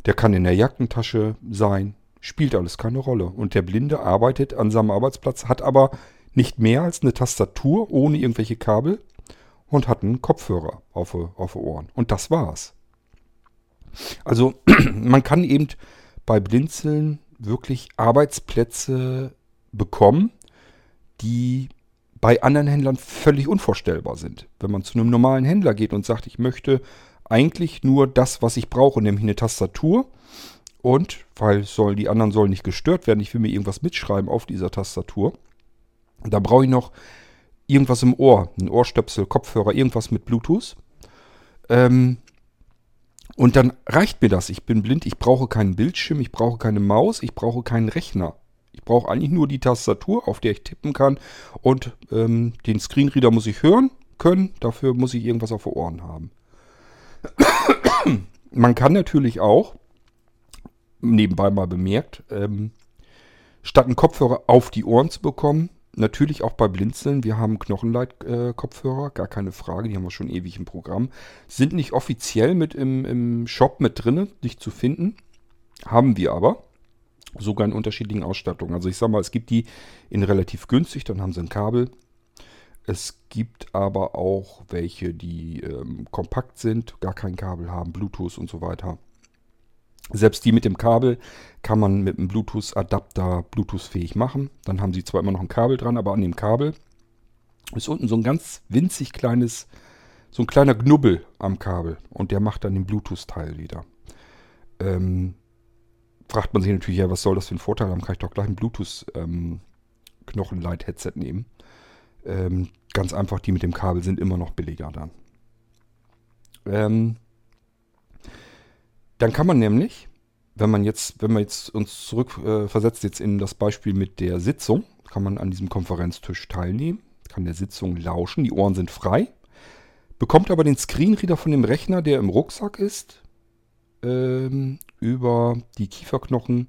der 0.06 0.14
kann 0.14 0.34
in 0.34 0.44
der 0.44 0.54
Jackentasche 0.54 1.37
sein, 1.50 1.94
spielt 2.20 2.54
alles 2.54 2.78
keine 2.78 2.98
Rolle. 2.98 3.26
Und 3.26 3.54
der 3.54 3.62
Blinde 3.62 4.00
arbeitet 4.00 4.54
an 4.54 4.70
seinem 4.70 4.90
Arbeitsplatz, 4.90 5.46
hat 5.46 5.62
aber 5.62 5.90
nicht 6.34 6.58
mehr 6.58 6.82
als 6.82 7.02
eine 7.02 7.12
Tastatur 7.12 7.90
ohne 7.90 8.18
irgendwelche 8.18 8.56
Kabel 8.56 9.00
und 9.66 9.88
hat 9.88 10.02
einen 10.02 10.20
Kopfhörer 10.20 10.82
auf, 10.92 11.14
auf 11.14 11.56
Ohren. 11.56 11.88
Und 11.94 12.10
das 12.10 12.30
war's. 12.30 12.74
Also 14.24 14.54
man 14.94 15.22
kann 15.22 15.44
eben 15.44 15.68
bei 16.26 16.40
Blinzeln 16.40 17.18
wirklich 17.38 17.88
Arbeitsplätze 17.96 19.34
bekommen, 19.72 20.30
die 21.20 21.68
bei 22.20 22.42
anderen 22.42 22.66
Händlern 22.66 22.96
völlig 22.96 23.48
unvorstellbar 23.48 24.16
sind. 24.16 24.46
Wenn 24.58 24.70
man 24.70 24.82
zu 24.82 24.98
einem 24.98 25.08
normalen 25.08 25.44
Händler 25.44 25.74
geht 25.74 25.92
und 25.92 26.04
sagt, 26.04 26.26
ich 26.26 26.38
möchte 26.38 26.82
eigentlich 27.24 27.82
nur 27.82 28.06
das, 28.06 28.42
was 28.42 28.56
ich 28.56 28.68
brauche, 28.68 29.00
nämlich 29.00 29.22
eine 29.22 29.36
Tastatur 29.36 30.06
und, 30.82 31.25
weil 31.37 31.64
soll, 31.64 31.96
die 31.96 32.08
anderen 32.08 32.32
sollen 32.32 32.50
nicht 32.50 32.64
gestört 32.64 33.06
werden, 33.06 33.20
ich 33.20 33.32
will 33.34 33.40
mir 33.40 33.49
irgendwas 33.49 33.82
mitschreiben 33.82 34.28
auf 34.30 34.46
dieser 34.46 34.70
Tastatur. 34.70 35.32
Da 36.25 36.38
brauche 36.38 36.64
ich 36.64 36.70
noch 36.70 36.92
irgendwas 37.66 38.02
im 38.02 38.14
Ohr, 38.14 38.50
ein 38.60 38.68
Ohrstöpsel, 38.68 39.26
Kopfhörer, 39.26 39.72
irgendwas 39.72 40.10
mit 40.10 40.25
Bluetooth. 40.25 40.76
Ähm, 41.68 42.18
und 43.37 43.56
dann 43.56 43.72
reicht 43.87 44.20
mir 44.20 44.28
das. 44.28 44.50
Ich 44.50 44.64
bin 44.64 44.82
blind, 44.82 45.06
ich 45.06 45.18
brauche 45.18 45.49
keinen 45.49 45.76
Bildschirm, 45.76 46.20
ich 46.20 46.32
brauche 46.32 46.58
keine 46.58 46.80
Maus, 46.80 47.22
ich 47.22 47.34
brauche 47.34 47.62
keinen 47.62 47.88
Rechner. 47.88 48.37
Ich 48.72 48.84
brauche 48.84 49.10
eigentlich 49.10 49.30
nur 49.30 49.49
die 49.49 49.60
Tastatur, 49.60 50.28
auf 50.28 50.40
der 50.40 50.52
ich 50.52 50.62
tippen 50.62 50.92
kann. 50.92 51.18
Und 51.62 51.96
ähm, 52.10 52.52
den 52.66 52.80
Screenreader 52.80 53.30
muss 53.30 53.46
ich 53.46 53.62
hören 53.62 53.90
können. 54.18 54.54
Dafür 54.60 54.94
muss 54.94 55.14
ich 55.14 55.25
irgendwas 55.25 55.52
auf 55.52 55.64
den 55.64 55.72
Ohren 55.72 56.02
haben. 56.02 56.30
Man 58.50 58.75
kann 58.75 58.92
natürlich 58.92 59.40
auch 59.40 59.76
nebenbei 61.00 61.50
mal 61.50 61.66
bemerkt, 61.66 62.23
ähm, 62.30 62.73
statt 63.62 63.87
einen 63.87 63.97
Kopfhörer 63.97 64.45
auf 64.47 64.71
die 64.71 64.85
Ohren 64.85 65.11
zu 65.11 65.21
bekommen, 65.21 65.71
natürlich 65.95 66.42
auch 66.42 66.52
bei 66.52 66.69
Blinzeln, 66.69 67.25
wir 67.25 67.37
haben 67.37 67.59
Knochenleit-Kopfhörer, 67.59 69.09
äh, 69.09 69.11
gar 69.14 69.28
keine 69.28 69.52
Frage, 69.52 69.88
die 69.88 69.97
haben 69.97 70.04
wir 70.04 70.11
schon 70.11 70.30
ewig 70.30 70.57
im 70.57 70.64
Programm, 70.64 71.11
sind 71.49 71.73
nicht 71.73 71.92
offiziell 71.92 72.54
mit 72.54 72.75
im, 72.75 73.04
im 73.04 73.47
Shop 73.47 73.80
mit 73.80 74.04
drin, 74.04 74.28
nicht 74.42 74.61
zu 74.61 74.71
finden, 74.71 75.16
haben 75.87 76.16
wir 76.16 76.33
aber. 76.33 76.64
Sogar 77.38 77.64
in 77.64 77.73
unterschiedlichen 77.73 78.25
Ausstattungen. 78.25 78.75
Also 78.75 78.88
ich 78.88 78.97
sag 78.97 79.09
mal, 79.09 79.21
es 79.21 79.30
gibt 79.30 79.50
die 79.50 79.66
in 80.09 80.25
relativ 80.25 80.66
günstig, 80.66 81.04
dann 81.04 81.23
haben 81.23 81.33
sie 81.33 81.40
ein 81.40 81.49
Kabel. 81.49 81.88
Es 82.87 83.21
gibt 83.28 83.73
aber 83.73 84.16
auch 84.16 84.64
welche, 84.69 85.14
die 85.14 85.61
ähm, 85.61 86.09
kompakt 86.11 86.59
sind, 86.59 87.00
gar 87.00 87.14
kein 87.14 87.37
Kabel 87.37 87.71
haben, 87.71 87.92
Bluetooth 87.92 88.37
und 88.37 88.50
so 88.50 88.61
weiter. 88.61 88.99
Selbst 90.12 90.45
die 90.45 90.52
mit 90.52 90.64
dem 90.64 90.76
Kabel 90.76 91.19
kann 91.62 91.79
man 91.79 92.02
mit 92.02 92.19
einem 92.19 92.29
Bluetooth-Adapter 92.29 93.45
Bluetooth-fähig 93.50 94.17
machen. 94.17 94.50
Dann 94.64 94.81
haben 94.81 94.93
sie 94.93 95.05
zwar 95.05 95.21
immer 95.21 95.33
noch 95.33 95.40
ein 95.40 95.49
Kabel 95.49 95.76
dran, 95.76 95.97
aber 95.97 96.12
an 96.12 96.23
dem 96.23 96.37
Kabel 96.37 96.75
ist 97.75 97.88
unten 97.88 98.09
so 98.09 98.17
ein 98.17 98.23
ganz 98.23 98.62
winzig 98.69 99.12
kleines, 99.12 99.69
so 100.31 100.43
ein 100.43 100.47
kleiner 100.47 100.75
Knubbel 100.75 101.25
am 101.38 101.59
Kabel. 101.59 101.99
Und 102.11 102.33
der 102.33 102.40
macht 102.40 102.64
dann 102.64 102.75
den 102.75 102.87
Bluetooth-Teil 102.87 103.59
wieder. 103.59 103.85
Ähm, 104.81 105.35
fragt 106.29 106.55
man 106.55 106.62
sich 106.62 106.73
natürlich, 106.73 106.99
ja, 106.99 107.11
was 107.11 107.23
soll 107.23 107.35
das 107.35 107.49
für 107.49 107.55
ein 107.55 107.59
Vorteil 107.59 107.90
haben? 107.90 108.00
Kann 108.00 108.14
ich 108.14 108.19
doch 108.19 108.31
gleich 108.31 108.49
ein 108.49 108.57
Bluetooth-Knochenleit-Headset 108.57 111.12
ähm, 111.14 111.23
nehmen. 111.23 111.45
Ähm, 112.25 112.71
ganz 112.93 113.12
einfach, 113.12 113.40
die 113.40 113.52
mit 113.52 113.62
dem 113.62 113.73
Kabel 113.73 114.02
sind 114.02 114.19
immer 114.19 114.37
noch 114.37 114.50
billiger 114.50 114.90
dann. 114.90 115.12
Ähm, 116.67 117.17
dann 119.20 119.32
kann 119.32 119.46
man 119.46 119.58
nämlich, 119.58 120.08
wenn 120.54 120.70
man 120.70 120.82
jetzt, 120.82 121.20
wenn 121.22 121.32
man 121.32 121.42
jetzt 121.42 121.74
uns 121.74 122.06
zurückversetzt 122.06 123.04
äh, 123.04 123.06
jetzt 123.06 123.20
in 123.20 123.38
das 123.38 123.54
Beispiel 123.54 123.92
mit 123.92 124.18
der 124.18 124.40
Sitzung, 124.40 124.84
kann 125.10 125.22
man 125.22 125.38
an 125.38 125.50
diesem 125.50 125.68
Konferenztisch 125.68 126.48
teilnehmen, 126.48 127.00
kann 127.28 127.44
der 127.44 127.54
Sitzung 127.54 127.96
lauschen, 127.96 128.44
die 128.44 128.52
Ohren 128.52 128.74
sind 128.74 128.90
frei, 128.90 129.28
bekommt 130.18 130.50
aber 130.50 130.64
den 130.64 130.76
Screenreader 130.76 131.36
von 131.36 131.52
dem 131.52 131.64
Rechner, 131.64 132.00
der 132.00 132.18
im 132.18 132.30
Rucksack 132.30 132.78
ist, 132.78 133.20
ähm, 134.02 134.78
über 135.00 135.58
die 135.76 135.88
Kieferknochen 135.88 136.68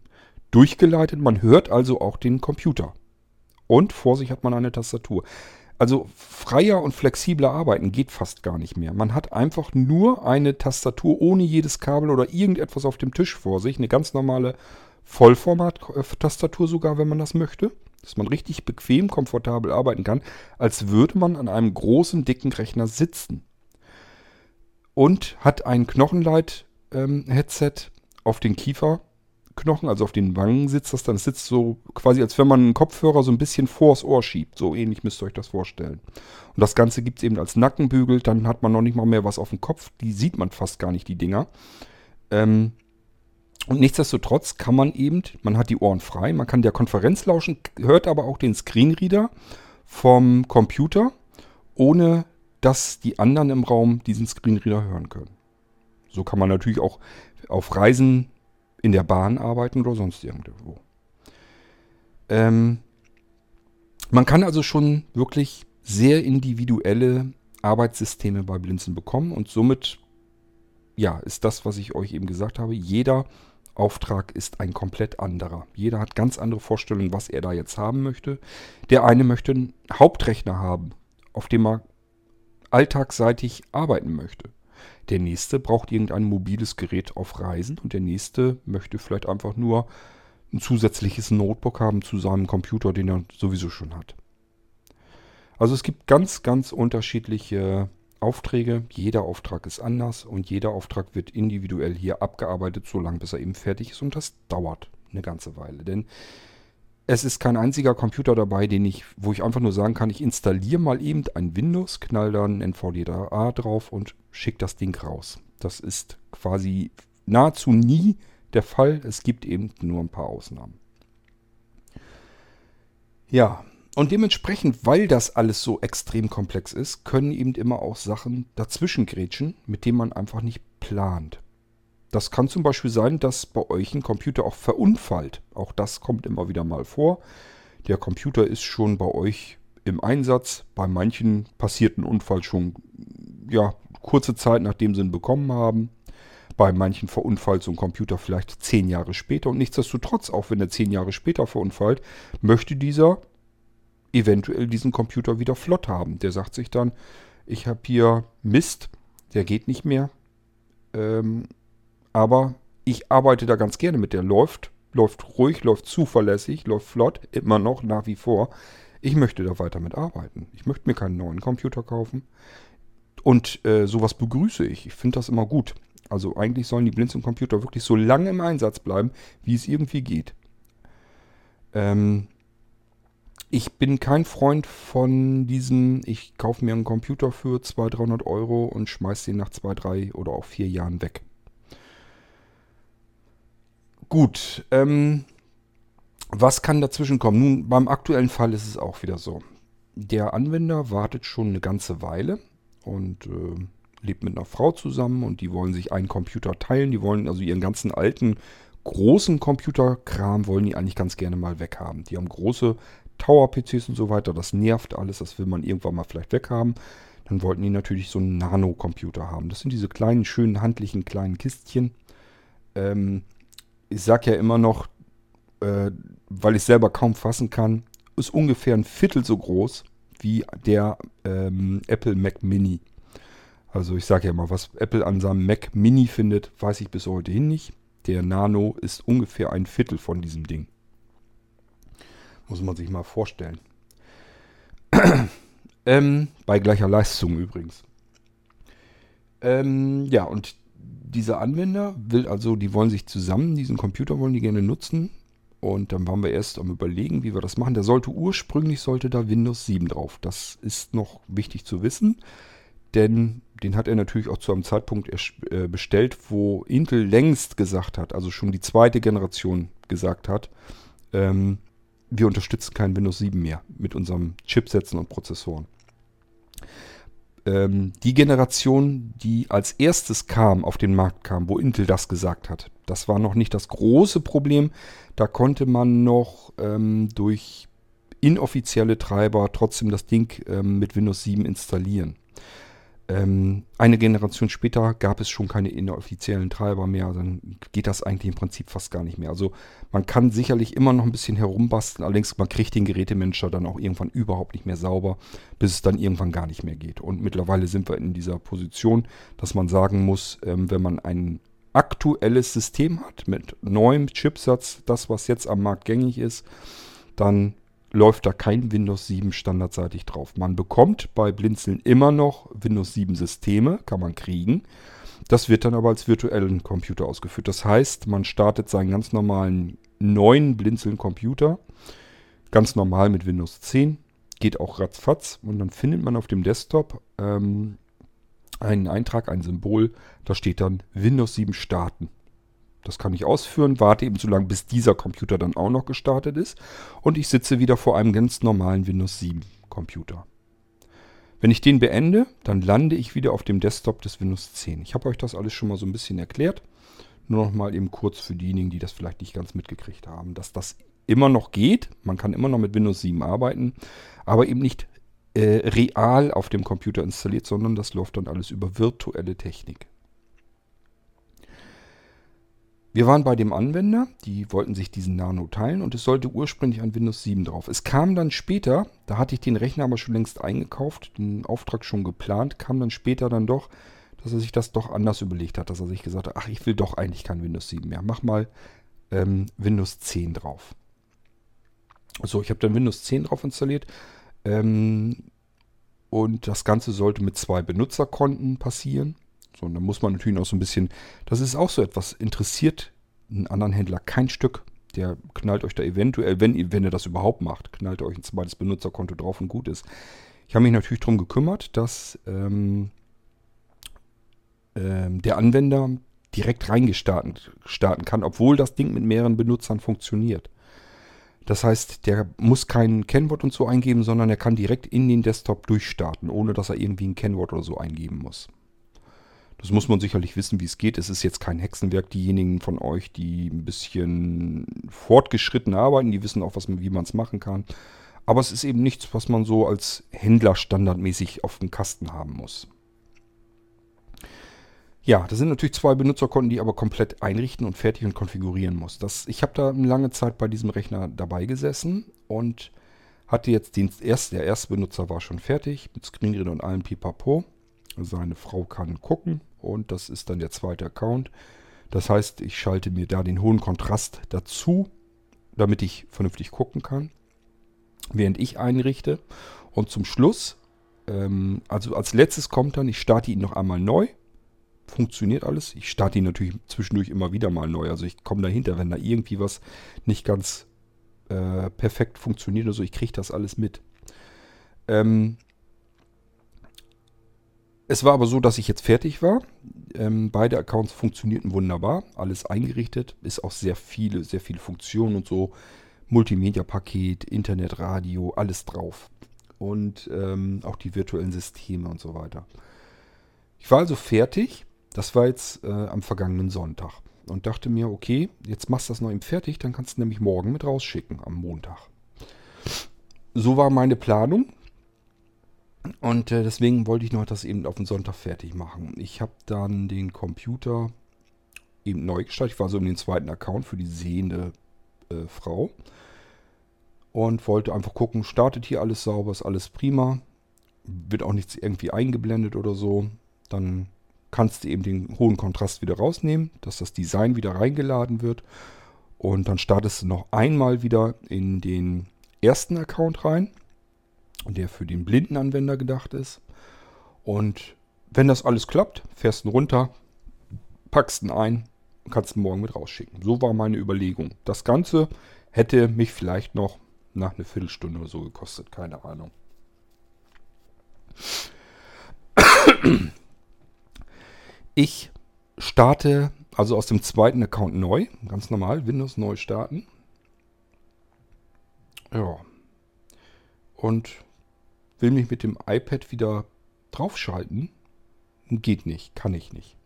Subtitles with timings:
[0.52, 1.20] durchgeleitet.
[1.20, 2.94] Man hört also auch den Computer.
[3.68, 5.24] Und vor sich hat man eine Tastatur.
[5.82, 8.94] Also freier und flexibler arbeiten geht fast gar nicht mehr.
[8.94, 13.60] Man hat einfach nur eine Tastatur ohne jedes Kabel oder irgendetwas auf dem Tisch vor
[13.60, 13.80] sich.
[13.80, 14.54] Eine ganz normale
[15.06, 17.72] Vollformat-Tastatur sogar, wenn man das möchte.
[18.04, 20.22] Dass man richtig bequem, komfortabel arbeiten kann,
[20.60, 23.44] als würde man an einem großen, dicken Rechner sitzen.
[24.94, 27.92] Und hat ein Knochenleit-Headset ähm,
[28.24, 29.02] auf den Kiefer
[29.62, 31.16] Knochen, also auf den Wangen sitzt das dann.
[31.16, 34.58] Es sitzt so quasi, als wenn man einen Kopfhörer so ein bisschen vors Ohr schiebt.
[34.58, 36.00] So ähnlich müsst ihr euch das vorstellen.
[36.56, 38.20] Und das Ganze gibt es eben als Nackenbügel.
[38.20, 39.92] Dann hat man noch nicht mal mehr was auf dem Kopf.
[40.02, 41.48] Die sieht man fast gar nicht, die Dinger.
[42.30, 42.74] Ähm,
[43.68, 47.58] Und nichtsdestotrotz kann man eben, man hat die Ohren frei, man kann der Konferenz lauschen,
[47.78, 49.30] hört aber auch den Screenreader
[49.86, 51.12] vom Computer,
[51.76, 52.26] ohne
[52.62, 55.30] dass die anderen im Raum diesen Screenreader hören können.
[56.10, 57.00] So kann man natürlich auch
[57.50, 58.30] auf Reisen
[58.82, 60.80] in der Bahn arbeiten oder sonst irgendwo.
[62.30, 62.80] Ähm,
[64.10, 70.00] man kann also schon wirklich sehr individuelle Arbeitssysteme bei Blinzeln bekommen und somit
[70.96, 72.74] ja, ist das, was ich euch eben gesagt habe.
[72.74, 73.26] Jeder
[73.74, 75.66] Auftrag ist ein komplett anderer.
[75.74, 78.40] Jeder hat ganz andere Vorstellungen, was er da jetzt haben möchte.
[78.90, 80.92] Der eine möchte einen Hauptrechner haben,
[81.34, 81.82] auf dem er
[82.70, 84.50] alltagsseitig arbeiten möchte.
[85.10, 89.88] Der nächste braucht irgendein mobiles Gerät auf Reisen und der nächste möchte vielleicht einfach nur
[90.54, 94.16] ein zusätzliches Notebook haben zu seinem Computer, den er sowieso schon hat.
[95.58, 98.84] Also es gibt ganz, ganz unterschiedliche Aufträge.
[98.92, 103.56] Jeder Auftrag ist anders und jeder Auftrag wird individuell hier abgearbeitet, solange bis er eben
[103.56, 104.02] fertig ist.
[104.02, 105.84] Und das dauert eine ganze Weile.
[105.84, 106.06] Denn
[107.14, 110.22] es ist kein einziger Computer dabei, den ich, wo ich einfach nur sagen kann, ich
[110.22, 115.38] installiere mal eben ein Windows, knall dann NVDA drauf und schicke das Ding raus.
[115.60, 116.92] Das ist quasi
[117.26, 118.16] nahezu nie
[118.54, 119.02] der Fall.
[119.04, 120.80] Es gibt eben nur ein paar Ausnahmen.
[123.30, 123.66] Ja,
[123.98, 129.06] und dementsprechend, weil das alles so extrem komplex ist, können eben immer auch Sachen dazwischen
[129.06, 131.41] grätschen, mit denen man einfach nicht plant.
[132.12, 135.42] Das kann zum Beispiel sein, dass bei euch ein Computer auch verunfallt.
[135.54, 137.20] Auch das kommt immer wieder mal vor.
[137.88, 140.66] Der Computer ist schon bei euch im Einsatz.
[140.76, 142.76] Bei manchen passiert ein Unfall schon
[143.50, 145.90] ja, kurze Zeit, nachdem sie ihn bekommen haben.
[146.58, 149.50] Bei manchen verunfallt so ein Computer vielleicht zehn Jahre später.
[149.50, 152.02] Und nichtsdestotrotz, auch wenn er zehn Jahre später verunfallt,
[152.42, 153.20] möchte dieser
[154.14, 156.20] eventuell diesen Computer wieder flott haben.
[156.20, 156.92] Der sagt sich dann,
[157.46, 158.90] ich habe hier Mist,
[159.34, 160.10] der geht nicht mehr.
[160.94, 161.46] Ähm,
[162.14, 164.14] aber ich arbeite da ganz gerne mit.
[164.14, 168.50] Der läuft, läuft ruhig, läuft zuverlässig, läuft flott, immer noch, nach wie vor.
[169.02, 170.48] Ich möchte da weiter mit arbeiten.
[170.54, 172.24] Ich möchte mir keinen neuen Computer kaufen.
[173.24, 174.88] Und äh, sowas begrüße ich.
[174.88, 175.76] Ich finde das immer gut.
[176.10, 179.12] Also eigentlich sollen die Blinzeln-Computer wirklich so lange im Einsatz bleiben,
[179.44, 180.34] wie es irgendwie geht.
[181.74, 182.28] Ähm,
[183.50, 188.66] ich bin kein Freund von diesem, ich kaufe mir einen Computer für 200, 300 Euro
[188.66, 191.22] und schmeiße den nach zwei, drei oder auch vier Jahren weg.
[194.12, 195.24] Gut, ähm,
[196.28, 197.40] was kann dazwischen kommen?
[197.40, 199.42] Nun, beim aktuellen Fall ist es auch wieder so.
[199.96, 202.38] Der Anwender wartet schon eine ganze Weile
[202.84, 203.66] und äh,
[204.02, 206.92] lebt mit einer Frau zusammen und die wollen sich einen Computer teilen.
[206.92, 208.36] Die wollen also ihren ganzen alten
[208.84, 212.04] großen Computerkram wollen die eigentlich ganz gerne mal weghaben.
[212.04, 212.76] Die haben große
[213.18, 214.34] Tower-PCs und so weiter.
[214.34, 216.76] Das nervt alles, das will man irgendwann mal vielleicht weghaben.
[217.30, 219.48] Dann wollten die natürlich so einen Nano-Computer haben.
[219.48, 221.92] Das sind diese kleinen, schönen, handlichen kleinen Kistchen.
[222.76, 223.22] Ähm,
[223.92, 224.88] ich sage ja immer noch,
[225.60, 225.92] äh,
[226.30, 227.84] weil ich selber kaum fassen kann,
[228.16, 229.84] ist ungefähr ein Viertel so groß
[230.20, 232.80] wie der ähm, Apple Mac Mini.
[233.72, 237.08] Also ich sage ja immer, was Apple an seinem Mac Mini findet, weiß ich bis
[237.08, 237.74] heute hin nicht.
[238.08, 240.68] Der Nano ist ungefähr ein Viertel von diesem Ding.
[242.48, 243.60] Muss man sich mal vorstellen.
[245.86, 247.84] ähm, bei gleicher Leistung übrigens.
[249.42, 250.56] Ähm, ja, und
[251.12, 255.10] dieser Anwender will also, die wollen sich zusammen, diesen Computer wollen die gerne nutzen.
[255.60, 257.76] Und dann waren wir erst am überlegen, wie wir das machen.
[257.76, 260.18] Der sollte ursprünglich, sollte da Windows 7 drauf.
[260.20, 262.18] Das ist noch wichtig zu wissen.
[262.96, 265.10] Denn den hat er natürlich auch zu einem Zeitpunkt
[265.52, 270.50] äh, bestellt, wo Intel längst gesagt hat, also schon die zweite Generation gesagt hat,
[271.14, 271.60] ähm,
[272.10, 275.68] wir unterstützen kein Windows 7 mehr mit unserem Chipsätzen und Prozessoren.
[277.46, 282.50] Ähm, die Generation, die als erstes kam, auf den Markt kam, wo Intel das gesagt
[282.50, 284.72] hat, das war noch nicht das große Problem.
[285.16, 287.68] Da konnte man noch ähm, durch
[288.22, 292.16] inoffizielle Treiber trotzdem das Ding ähm, mit Windows 7 installieren.
[293.08, 297.12] Ähm, eine Generation später gab es schon keine inoffiziellen Treiber mehr.
[297.14, 299.30] Dann geht das eigentlich im Prinzip fast gar nicht mehr.
[299.30, 299.52] Also
[299.92, 302.06] man kann sicherlich immer noch ein bisschen herumbasteln.
[302.06, 305.18] Allerdings man kriegt den Gerätemanager dann auch irgendwann überhaupt nicht mehr sauber,
[305.60, 307.02] bis es dann irgendwann gar nicht mehr geht.
[307.02, 311.40] Und mittlerweile sind wir in dieser Position, dass man sagen muss, ähm, wenn man ein
[311.74, 316.46] aktuelles System hat mit neuem Chipsatz, das was jetzt am Markt gängig ist,
[317.16, 317.54] dann
[317.92, 320.34] läuft da kein Windows 7 standardseitig drauf.
[320.38, 324.64] Man bekommt bei Blinzeln immer noch Windows 7 Systeme, kann man kriegen.
[325.28, 327.48] Das wird dann aber als virtuellen Computer ausgeführt.
[327.48, 331.60] Das heißt, man startet seinen ganz normalen neuen Blinzeln Computer,
[332.50, 333.98] ganz normal mit Windows 10,
[334.40, 337.78] geht auch ratzfatz und dann findet man auf dem Desktop ähm,
[338.60, 339.92] einen Eintrag, ein Symbol,
[340.26, 342.10] da steht dann Windows 7 starten.
[342.84, 346.38] Das kann ich ausführen, warte eben so lange, bis dieser Computer dann auch noch gestartet
[346.38, 346.58] ist.
[347.02, 350.26] Und ich sitze wieder vor einem ganz normalen Windows 7 Computer.
[351.40, 354.82] Wenn ich den beende, dann lande ich wieder auf dem Desktop des Windows 10.
[354.84, 356.62] Ich habe euch das alles schon mal so ein bisschen erklärt.
[357.28, 360.54] Nur noch mal eben kurz für diejenigen, die das vielleicht nicht ganz mitgekriegt haben, dass
[360.54, 360.76] das
[361.08, 361.90] immer noch geht.
[362.04, 363.74] Man kann immer noch mit Windows 7 arbeiten,
[364.26, 364.88] aber eben nicht
[365.34, 369.88] äh, real auf dem Computer installiert, sondern das läuft dann alles über virtuelle Technik.
[372.94, 376.82] Wir waren bei dem Anwender, die wollten sich diesen Nano teilen und es sollte ursprünglich
[376.82, 377.70] ein Windows 7 drauf.
[377.70, 381.86] Es kam dann später, da hatte ich den Rechner aber schon längst eingekauft, den Auftrag
[381.86, 383.70] schon geplant, kam dann später dann doch,
[384.22, 386.66] dass er sich das doch anders überlegt hat, dass er sich gesagt hat, ach, ich
[386.66, 388.50] will doch eigentlich kein Windows 7 mehr, mach mal
[389.10, 390.76] ähm, Windows 10 drauf.
[392.22, 393.88] So, ich habe dann Windows 10 drauf installiert
[394.44, 395.24] ähm,
[396.10, 399.16] und das Ganze sollte mit zwei Benutzerkonten passieren.
[399.62, 400.90] So, und da muss man natürlich auch so ein bisschen,
[401.26, 402.92] das ist auch so etwas, interessiert
[403.30, 404.64] einen anderen Händler kein Stück.
[404.96, 408.56] Der knallt euch da eventuell, wenn, wenn er das überhaupt macht, knallt euch ein zweites
[408.56, 409.86] Benutzerkonto drauf und gut ist.
[410.50, 412.92] Ich habe mich natürlich darum gekümmert, dass ähm,
[414.76, 415.90] ähm, der Anwender
[416.36, 420.50] direkt reingestarten starten kann, obwohl das Ding mit mehreren Benutzern funktioniert.
[421.46, 425.24] Das heißt, der muss kein Kennwort und so eingeben, sondern er kann direkt in den
[425.24, 428.48] Desktop durchstarten, ohne dass er irgendwie ein Kennwort oder so eingeben muss.
[429.62, 430.98] Das muss man sicherlich wissen, wie es geht.
[430.98, 432.10] Es ist jetzt kein Hexenwerk.
[432.10, 437.14] Diejenigen von euch, die ein bisschen fortgeschritten arbeiten, die wissen auch, was wie man es
[437.14, 437.66] machen kann.
[438.26, 442.34] Aber es ist eben nichts, was man so als Händler standardmäßig auf dem Kasten haben
[442.34, 442.68] muss.
[445.04, 448.98] Ja, das sind natürlich zwei Benutzerkonten, die aber komplett einrichten und fertig und konfigurieren muss.
[448.98, 452.72] Das, ich habe da eine lange Zeit bei diesem Rechner dabei gesessen und
[453.28, 457.44] hatte jetzt den ersten, der erste Benutzer war schon fertig mit Screenreader und allem Pipapo.
[457.98, 461.32] Seine Frau kann gucken und das ist dann der zweite Account.
[461.90, 464.90] Das heißt, ich schalte mir da den hohen Kontrast dazu,
[465.56, 467.12] damit ich vernünftig gucken kann,
[468.14, 469.20] während ich einrichte.
[469.72, 470.58] Und zum Schluss,
[471.08, 474.08] ähm, also als letztes kommt dann, ich starte ihn noch einmal neu
[474.92, 475.74] funktioniert alles.
[475.76, 477.90] Ich starte ihn natürlich zwischendurch immer wieder mal neu.
[477.90, 479.62] Also ich komme dahinter, wenn da irgendwie was
[480.06, 480.68] nicht ganz
[481.30, 482.84] äh, perfekt funktioniert oder so.
[482.84, 483.82] Ich kriege das alles mit.
[484.88, 485.38] Ähm
[487.92, 489.42] es war aber so, dass ich jetzt fertig war.
[489.94, 492.04] Ähm, beide Accounts funktionierten wunderbar.
[492.16, 493.16] Alles eingerichtet.
[493.22, 495.52] Ist auch sehr viele, sehr viele Funktionen und so.
[496.10, 499.10] Multimedia-Paket, Internet, Radio, alles drauf.
[499.58, 502.46] Und ähm, auch die virtuellen Systeme und so weiter.
[503.60, 506.92] Ich war also fertig das war jetzt äh, am vergangenen Sonntag.
[507.28, 510.20] Und dachte mir, okay, jetzt machst du das noch eben fertig, dann kannst du nämlich
[510.20, 511.78] morgen mit rausschicken, am Montag.
[513.34, 514.52] So war meine Planung.
[516.00, 518.94] Und äh, deswegen wollte ich noch das eben auf den Sonntag fertig machen.
[518.98, 520.92] Ich habe dann den Computer
[521.86, 522.54] eben neu gestartet.
[522.54, 524.52] Ich war so in den zweiten Account für die sehende
[525.10, 525.72] äh, Frau.
[527.14, 530.20] Und wollte einfach gucken, startet hier alles sauber, ist alles prima.
[530.86, 533.08] Wird auch nichts irgendwie eingeblendet oder so.
[533.50, 533.88] Dann
[534.32, 538.44] kannst du eben den hohen Kontrast wieder rausnehmen, dass das Design wieder reingeladen wird.
[539.18, 542.08] Und dann startest du noch einmal wieder in den
[542.42, 543.52] ersten Account rein,
[544.48, 546.42] der für den blinden Anwender gedacht ist.
[547.24, 547.76] Und
[548.10, 549.94] wenn das alles klappt, fährst du runter,
[550.90, 551.66] packst ihn ein
[552.04, 553.22] und kannst ihn morgen mit rausschicken.
[553.22, 554.32] So war meine Überlegung.
[554.44, 555.08] Das Ganze
[555.52, 556.80] hätte mich vielleicht noch
[557.14, 559.32] nach einer Viertelstunde oder so gekostet, keine Ahnung.
[564.74, 565.12] Ich
[565.58, 569.88] starte also aus dem zweiten Account neu, ganz normal, Windows neu starten.
[572.14, 572.40] Ja.
[573.76, 574.10] Und
[575.02, 576.46] will mich mit dem iPad wieder
[576.92, 577.70] draufschalten.
[578.50, 579.78] Geht nicht, kann ich nicht.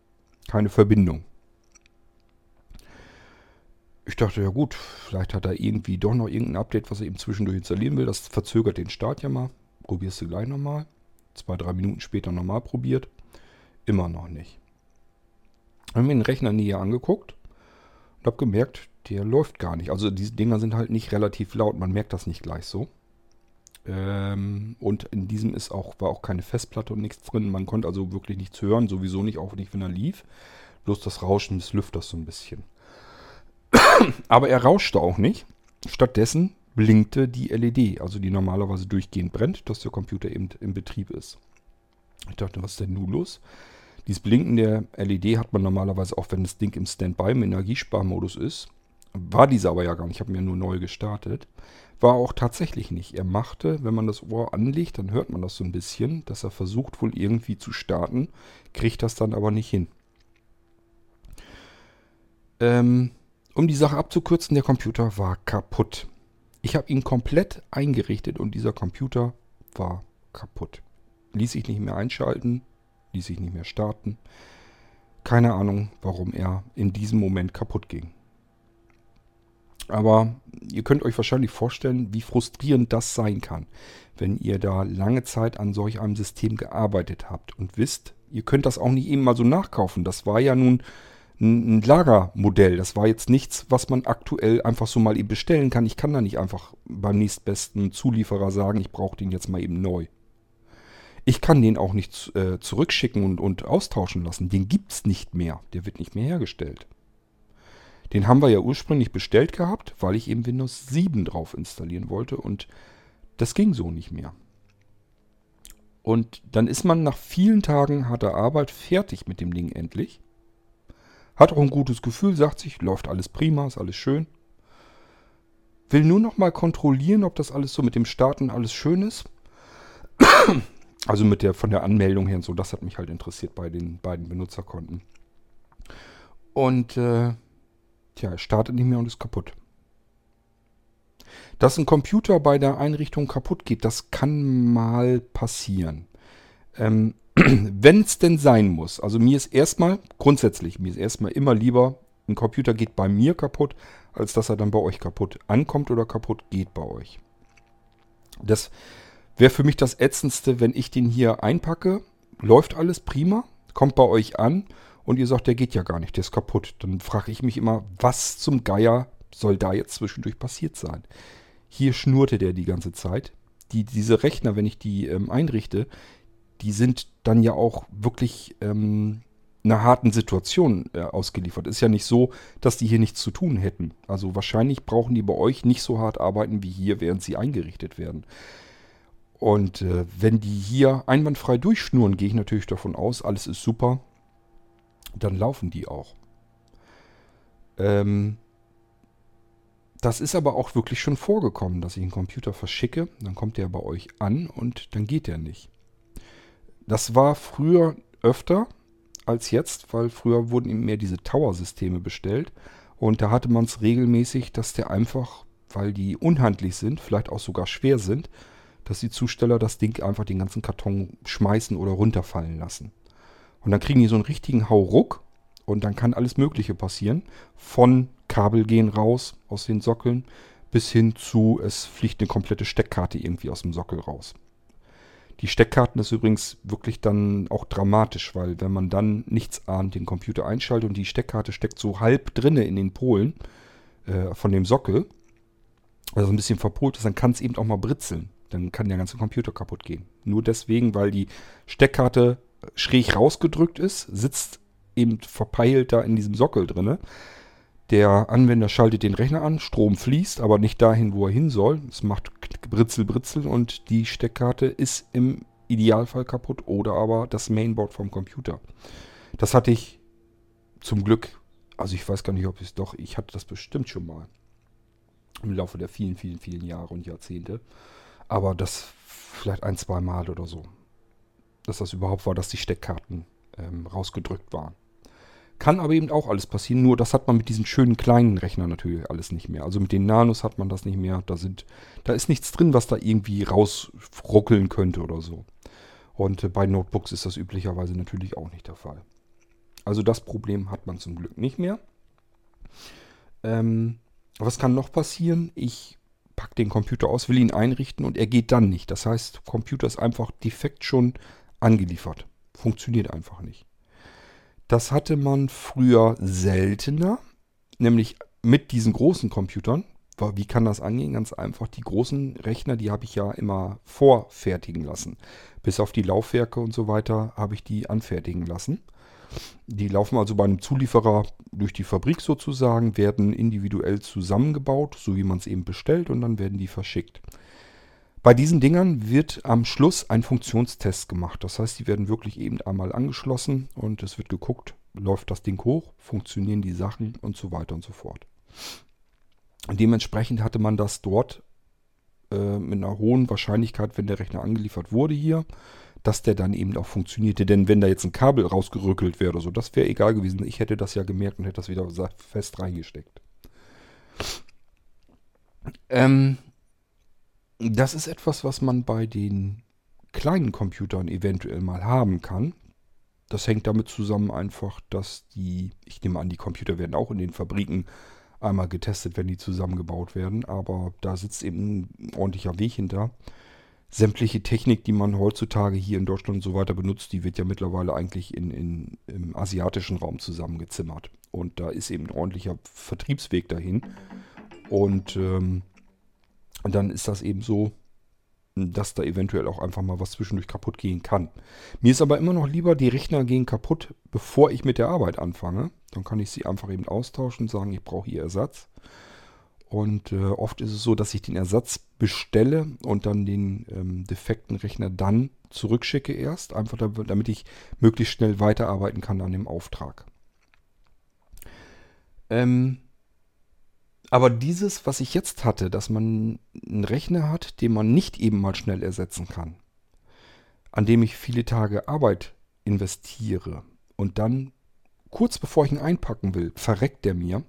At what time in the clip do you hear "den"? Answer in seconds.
8.77-8.89, 16.13-16.21, 99.17-99.31, 101.61-101.77, 104.47-104.69, 108.13-108.27, 133.69-133.99, 160.91-161.09, 220.25-220.39, 229.65-229.81, 239.95-240.05, 242.75-242.91, 259.03-259.13, 289.93-290.05, 306.55-306.69, 369.05-369.63, 377.17-377.31, 411.21-411.35, 413.25-413.65, 427.59-427.73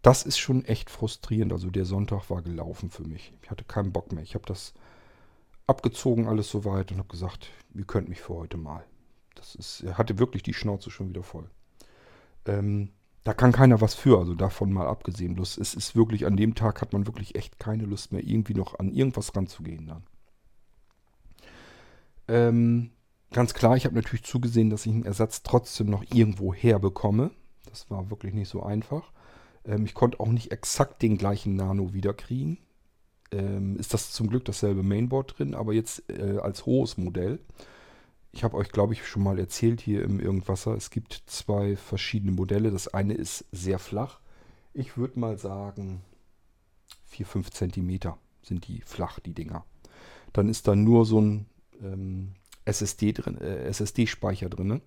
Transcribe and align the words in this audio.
das 0.00 0.22
ist 0.22 0.38
schon 0.38 0.64
echt 0.64 0.88
frustrierend. 0.88 1.52
Also 1.52 1.68
der 1.68 1.84
Sonntag 1.84 2.30
war 2.30 2.40
gelaufen 2.40 2.88
für 2.88 3.04
mich. 3.04 3.34
Ich 3.42 3.50
hatte 3.50 3.64
keinen 3.64 3.92
Bock 3.92 4.10
mehr. 4.10 4.22
Ich 4.22 4.34
habe 4.34 4.46
das 4.46 4.72
abgezogen 5.66 6.26
alles 6.26 6.48
soweit 6.48 6.92
und 6.92 6.98
habe 6.98 7.08
gesagt, 7.08 7.50
ihr 7.74 7.84
könnt 7.84 8.08
mich 8.08 8.22
für 8.22 8.32
heute 8.32 8.56
mal. 8.56 8.86
Das 9.34 9.54
ist, 9.54 9.82
er 9.82 9.98
hatte 9.98 10.18
wirklich 10.18 10.42
die 10.42 10.54
Schnauze 10.54 10.90
schon 10.90 11.10
wieder 11.10 11.22
voll. 11.22 11.50
Ähm, 12.46 12.88
da 13.24 13.32
kann 13.32 13.52
keiner 13.52 13.80
was 13.80 13.94
für, 13.94 14.18
also 14.18 14.34
davon 14.34 14.72
mal 14.72 14.86
abgesehen. 14.86 15.34
Bloß 15.34 15.56
es 15.56 15.74
ist 15.74 15.96
wirklich, 15.96 16.26
an 16.26 16.36
dem 16.36 16.54
Tag 16.54 16.82
hat 16.82 16.92
man 16.92 17.06
wirklich 17.06 17.34
echt 17.34 17.58
keine 17.58 17.84
Lust 17.84 18.12
mehr, 18.12 18.22
irgendwie 18.22 18.54
noch 18.54 18.78
an 18.78 18.92
irgendwas 18.92 19.34
ranzugehen 19.34 19.86
dann. 19.86 20.02
Ähm, 22.28 22.90
ganz 23.32 23.54
klar, 23.54 23.76
ich 23.76 23.86
habe 23.86 23.94
natürlich 23.94 24.24
zugesehen, 24.24 24.70
dass 24.70 24.86
ich 24.86 24.92
einen 24.92 25.06
Ersatz 25.06 25.42
trotzdem 25.42 25.88
noch 25.88 26.04
irgendwo 26.12 26.52
herbekomme. 26.52 27.30
Das 27.68 27.90
war 27.90 28.10
wirklich 28.10 28.34
nicht 28.34 28.48
so 28.48 28.62
einfach. 28.62 29.10
Ähm, 29.64 29.86
ich 29.86 29.94
konnte 29.94 30.20
auch 30.20 30.28
nicht 30.28 30.52
exakt 30.52 31.00
den 31.00 31.16
gleichen 31.16 31.56
Nano 31.56 31.94
wiederkriegen. 31.94 32.58
Ähm, 33.32 33.76
ist 33.78 33.94
das 33.94 34.12
zum 34.12 34.28
Glück 34.28 34.44
dasselbe 34.44 34.82
Mainboard 34.82 35.38
drin, 35.38 35.54
aber 35.54 35.72
jetzt 35.72 36.10
äh, 36.10 36.38
als 36.38 36.66
hohes 36.66 36.98
Modell. 36.98 37.40
Ich 38.34 38.42
habe 38.42 38.56
euch, 38.56 38.70
glaube 38.70 38.94
ich, 38.94 39.06
schon 39.06 39.22
mal 39.22 39.38
erzählt 39.38 39.80
hier 39.80 40.02
im 40.02 40.18
Irgendwasser, 40.18 40.74
es 40.74 40.90
gibt 40.90 41.22
zwei 41.26 41.76
verschiedene 41.76 42.32
Modelle. 42.32 42.72
Das 42.72 42.88
eine 42.88 43.14
ist 43.14 43.44
sehr 43.52 43.78
flach. 43.78 44.18
Ich 44.72 44.96
würde 44.96 45.20
mal 45.20 45.38
sagen, 45.38 46.02
4, 47.06 47.26
5 47.26 47.50
Zentimeter 47.52 48.18
sind 48.42 48.66
die 48.66 48.80
flach, 48.80 49.20
die 49.20 49.34
Dinger. 49.34 49.64
Dann 50.32 50.48
ist 50.48 50.66
da 50.66 50.74
nur 50.74 51.06
so 51.06 51.20
ein 51.20 51.46
ähm, 51.80 52.32
SSD 52.64 53.12
drin, 53.12 53.38
äh, 53.40 53.66
SSD-Speicher 53.66 54.48
drin. 54.48 54.82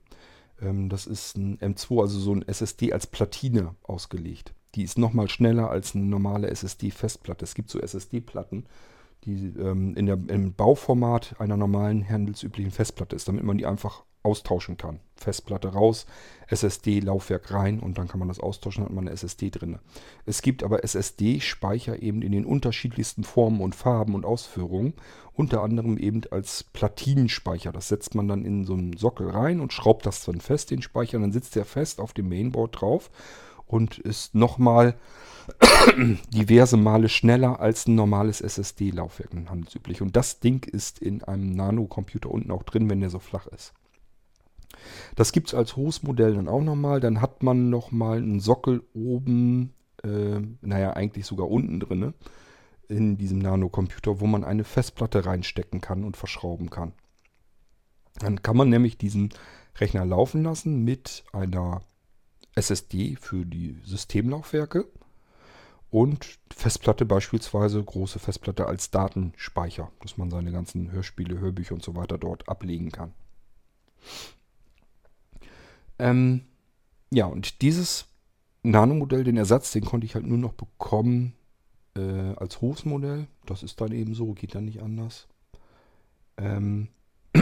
Ähm, 0.61 0.89
das 0.89 1.07
ist 1.07 1.37
ein 1.37 1.57
M2, 1.59 2.01
also 2.01 2.19
so 2.19 2.35
ein 2.35 2.45
SSD 2.45 2.91
als 2.91 3.07
Platine 3.07 3.75
ausgelegt. 3.81 4.53
Die 4.75 4.83
ist 4.83 4.97
nochmal 4.97 5.29
schneller 5.29 5.69
als 5.69 5.95
eine 5.95 6.03
normale 6.03 6.49
SSD-Festplatte. 6.49 7.45
Es 7.45 7.55
gibt 7.55 7.69
so 7.69 7.79
SSD-Platten, 7.79 8.65
die 9.23 9.47
ähm, 9.57 9.95
in 9.95 10.05
der, 10.05 10.17
im 10.27 10.53
Bauformat 10.53 11.35
einer 11.39 11.57
normalen 11.57 12.07
handelsüblichen 12.07 12.71
Festplatte 12.71 13.15
ist, 13.15 13.27
damit 13.27 13.43
man 13.43 13.57
die 13.57 13.65
einfach 13.65 14.03
austauschen 14.23 14.77
kann. 14.77 14.99
Festplatte 15.15 15.69
raus, 15.69 16.05
SSD-Laufwerk 16.47 17.51
rein 17.51 17.79
und 17.79 17.97
dann 17.97 18.07
kann 18.07 18.19
man 18.19 18.27
das 18.27 18.39
austauschen, 18.39 18.83
hat 18.83 18.91
man 18.91 19.07
eine 19.07 19.11
SSD 19.11 19.49
drin. 19.49 19.79
Es 20.25 20.41
gibt 20.41 20.63
aber 20.63 20.83
SSD-Speicher 20.83 22.01
eben 22.01 22.21
in 22.21 22.33
den 22.33 22.45
unterschiedlichsten 22.45 23.23
Formen 23.23 23.61
und 23.61 23.73
Farben 23.73 24.15
und 24.15 24.25
Ausführungen, 24.25 24.93
unter 25.33 25.63
anderem 25.63 25.97
eben 25.97 26.21
als 26.29 26.63
Platinenspeicher. 26.63 27.71
Das 27.71 27.87
setzt 27.87 28.15
man 28.15 28.27
dann 28.27 28.45
in 28.45 28.65
so 28.65 28.73
einen 28.73 28.97
Sockel 28.97 29.29
rein 29.29 29.59
und 29.59 29.73
schraubt 29.73 30.05
das 30.05 30.25
dann 30.25 30.41
fest, 30.41 30.71
den 30.71 30.81
Speicher, 30.81 31.17
und 31.17 31.23
dann 31.23 31.31
sitzt 31.31 31.55
der 31.55 31.65
fest 31.65 31.99
auf 31.99 32.13
dem 32.13 32.29
Mainboard 32.29 32.81
drauf 32.81 33.09
und 33.67 33.97
ist 33.99 34.33
nochmal 34.33 34.95
diverse 36.33 36.77
Male 36.77 37.09
schneller 37.09 37.59
als 37.59 37.87
ein 37.87 37.95
normales 37.95 38.41
SSD-Laufwerk 38.41 39.31
handelsüblich. 39.49 40.01
Und 40.01 40.15
das 40.15 40.39
Ding 40.39 40.63
ist 40.65 40.99
in 40.99 41.23
einem 41.23 41.51
Nano-Computer 41.51 42.29
unten 42.29 42.51
auch 42.51 42.63
drin, 42.63 42.89
wenn 42.89 42.99
der 42.99 43.09
so 43.09 43.19
flach 43.19 43.47
ist. 43.47 43.73
Das 45.15 45.31
gibt 45.31 45.47
es 45.47 45.53
als 45.53 45.75
Hostmodell 45.75 46.35
dann 46.35 46.47
auch 46.47 46.61
nochmal. 46.61 46.99
Dann 46.99 47.21
hat 47.21 47.43
man 47.43 47.69
nochmal 47.69 48.17
einen 48.17 48.39
Sockel 48.39 48.83
oben, 48.93 49.73
äh, 50.03 50.39
naja, 50.61 50.93
eigentlich 50.93 51.25
sogar 51.25 51.49
unten 51.49 51.79
drin, 51.79 52.13
in 52.89 53.17
diesem 53.17 53.39
Nano-Computer, 53.39 54.19
wo 54.19 54.27
man 54.27 54.43
eine 54.43 54.63
Festplatte 54.63 55.25
reinstecken 55.25 55.81
kann 55.81 56.03
und 56.03 56.17
verschrauben 56.17 56.69
kann. 56.69 56.93
Dann 58.19 58.41
kann 58.41 58.57
man 58.57 58.69
nämlich 58.69 58.97
diesen 58.97 59.29
Rechner 59.75 60.05
laufen 60.05 60.43
lassen 60.43 60.83
mit 60.83 61.23
einer 61.33 61.81
SSD 62.57 63.15
für 63.15 63.45
die 63.45 63.79
Systemlaufwerke 63.83 64.87
und 65.91 66.39
Festplatte 66.51 67.05
beispielsweise, 67.05 67.83
große 67.83 68.19
Festplatte 68.19 68.65
als 68.65 68.89
Datenspeicher, 68.89 69.91
dass 70.01 70.17
man 70.17 70.31
seine 70.31 70.51
ganzen 70.51 70.91
Hörspiele, 70.91 71.39
Hörbücher 71.39 71.75
und 71.75 71.83
so 71.83 71.95
weiter 71.95 72.17
dort 72.17 72.49
ablegen 72.49 72.91
kann. 72.91 73.13
Ähm, 75.99 76.45
ja, 77.11 77.25
und 77.27 77.61
dieses 77.61 78.05
Nano-Modell, 78.63 79.23
den 79.23 79.37
Ersatz, 79.37 79.71
den 79.71 79.85
konnte 79.85 80.05
ich 80.05 80.15
halt 80.15 80.25
nur 80.25 80.37
noch 80.37 80.53
bekommen 80.53 81.33
äh, 81.95 82.33
als 82.35 82.59
Hofsmodell. 82.59 83.27
Das 83.45 83.63
ist 83.63 83.79
dann 83.79 83.91
eben 83.91 84.13
so, 84.13 84.33
geht 84.33 84.55
dann 84.55 84.65
nicht 84.65 84.81
anders. 84.81 85.27
Ähm, 86.37 86.89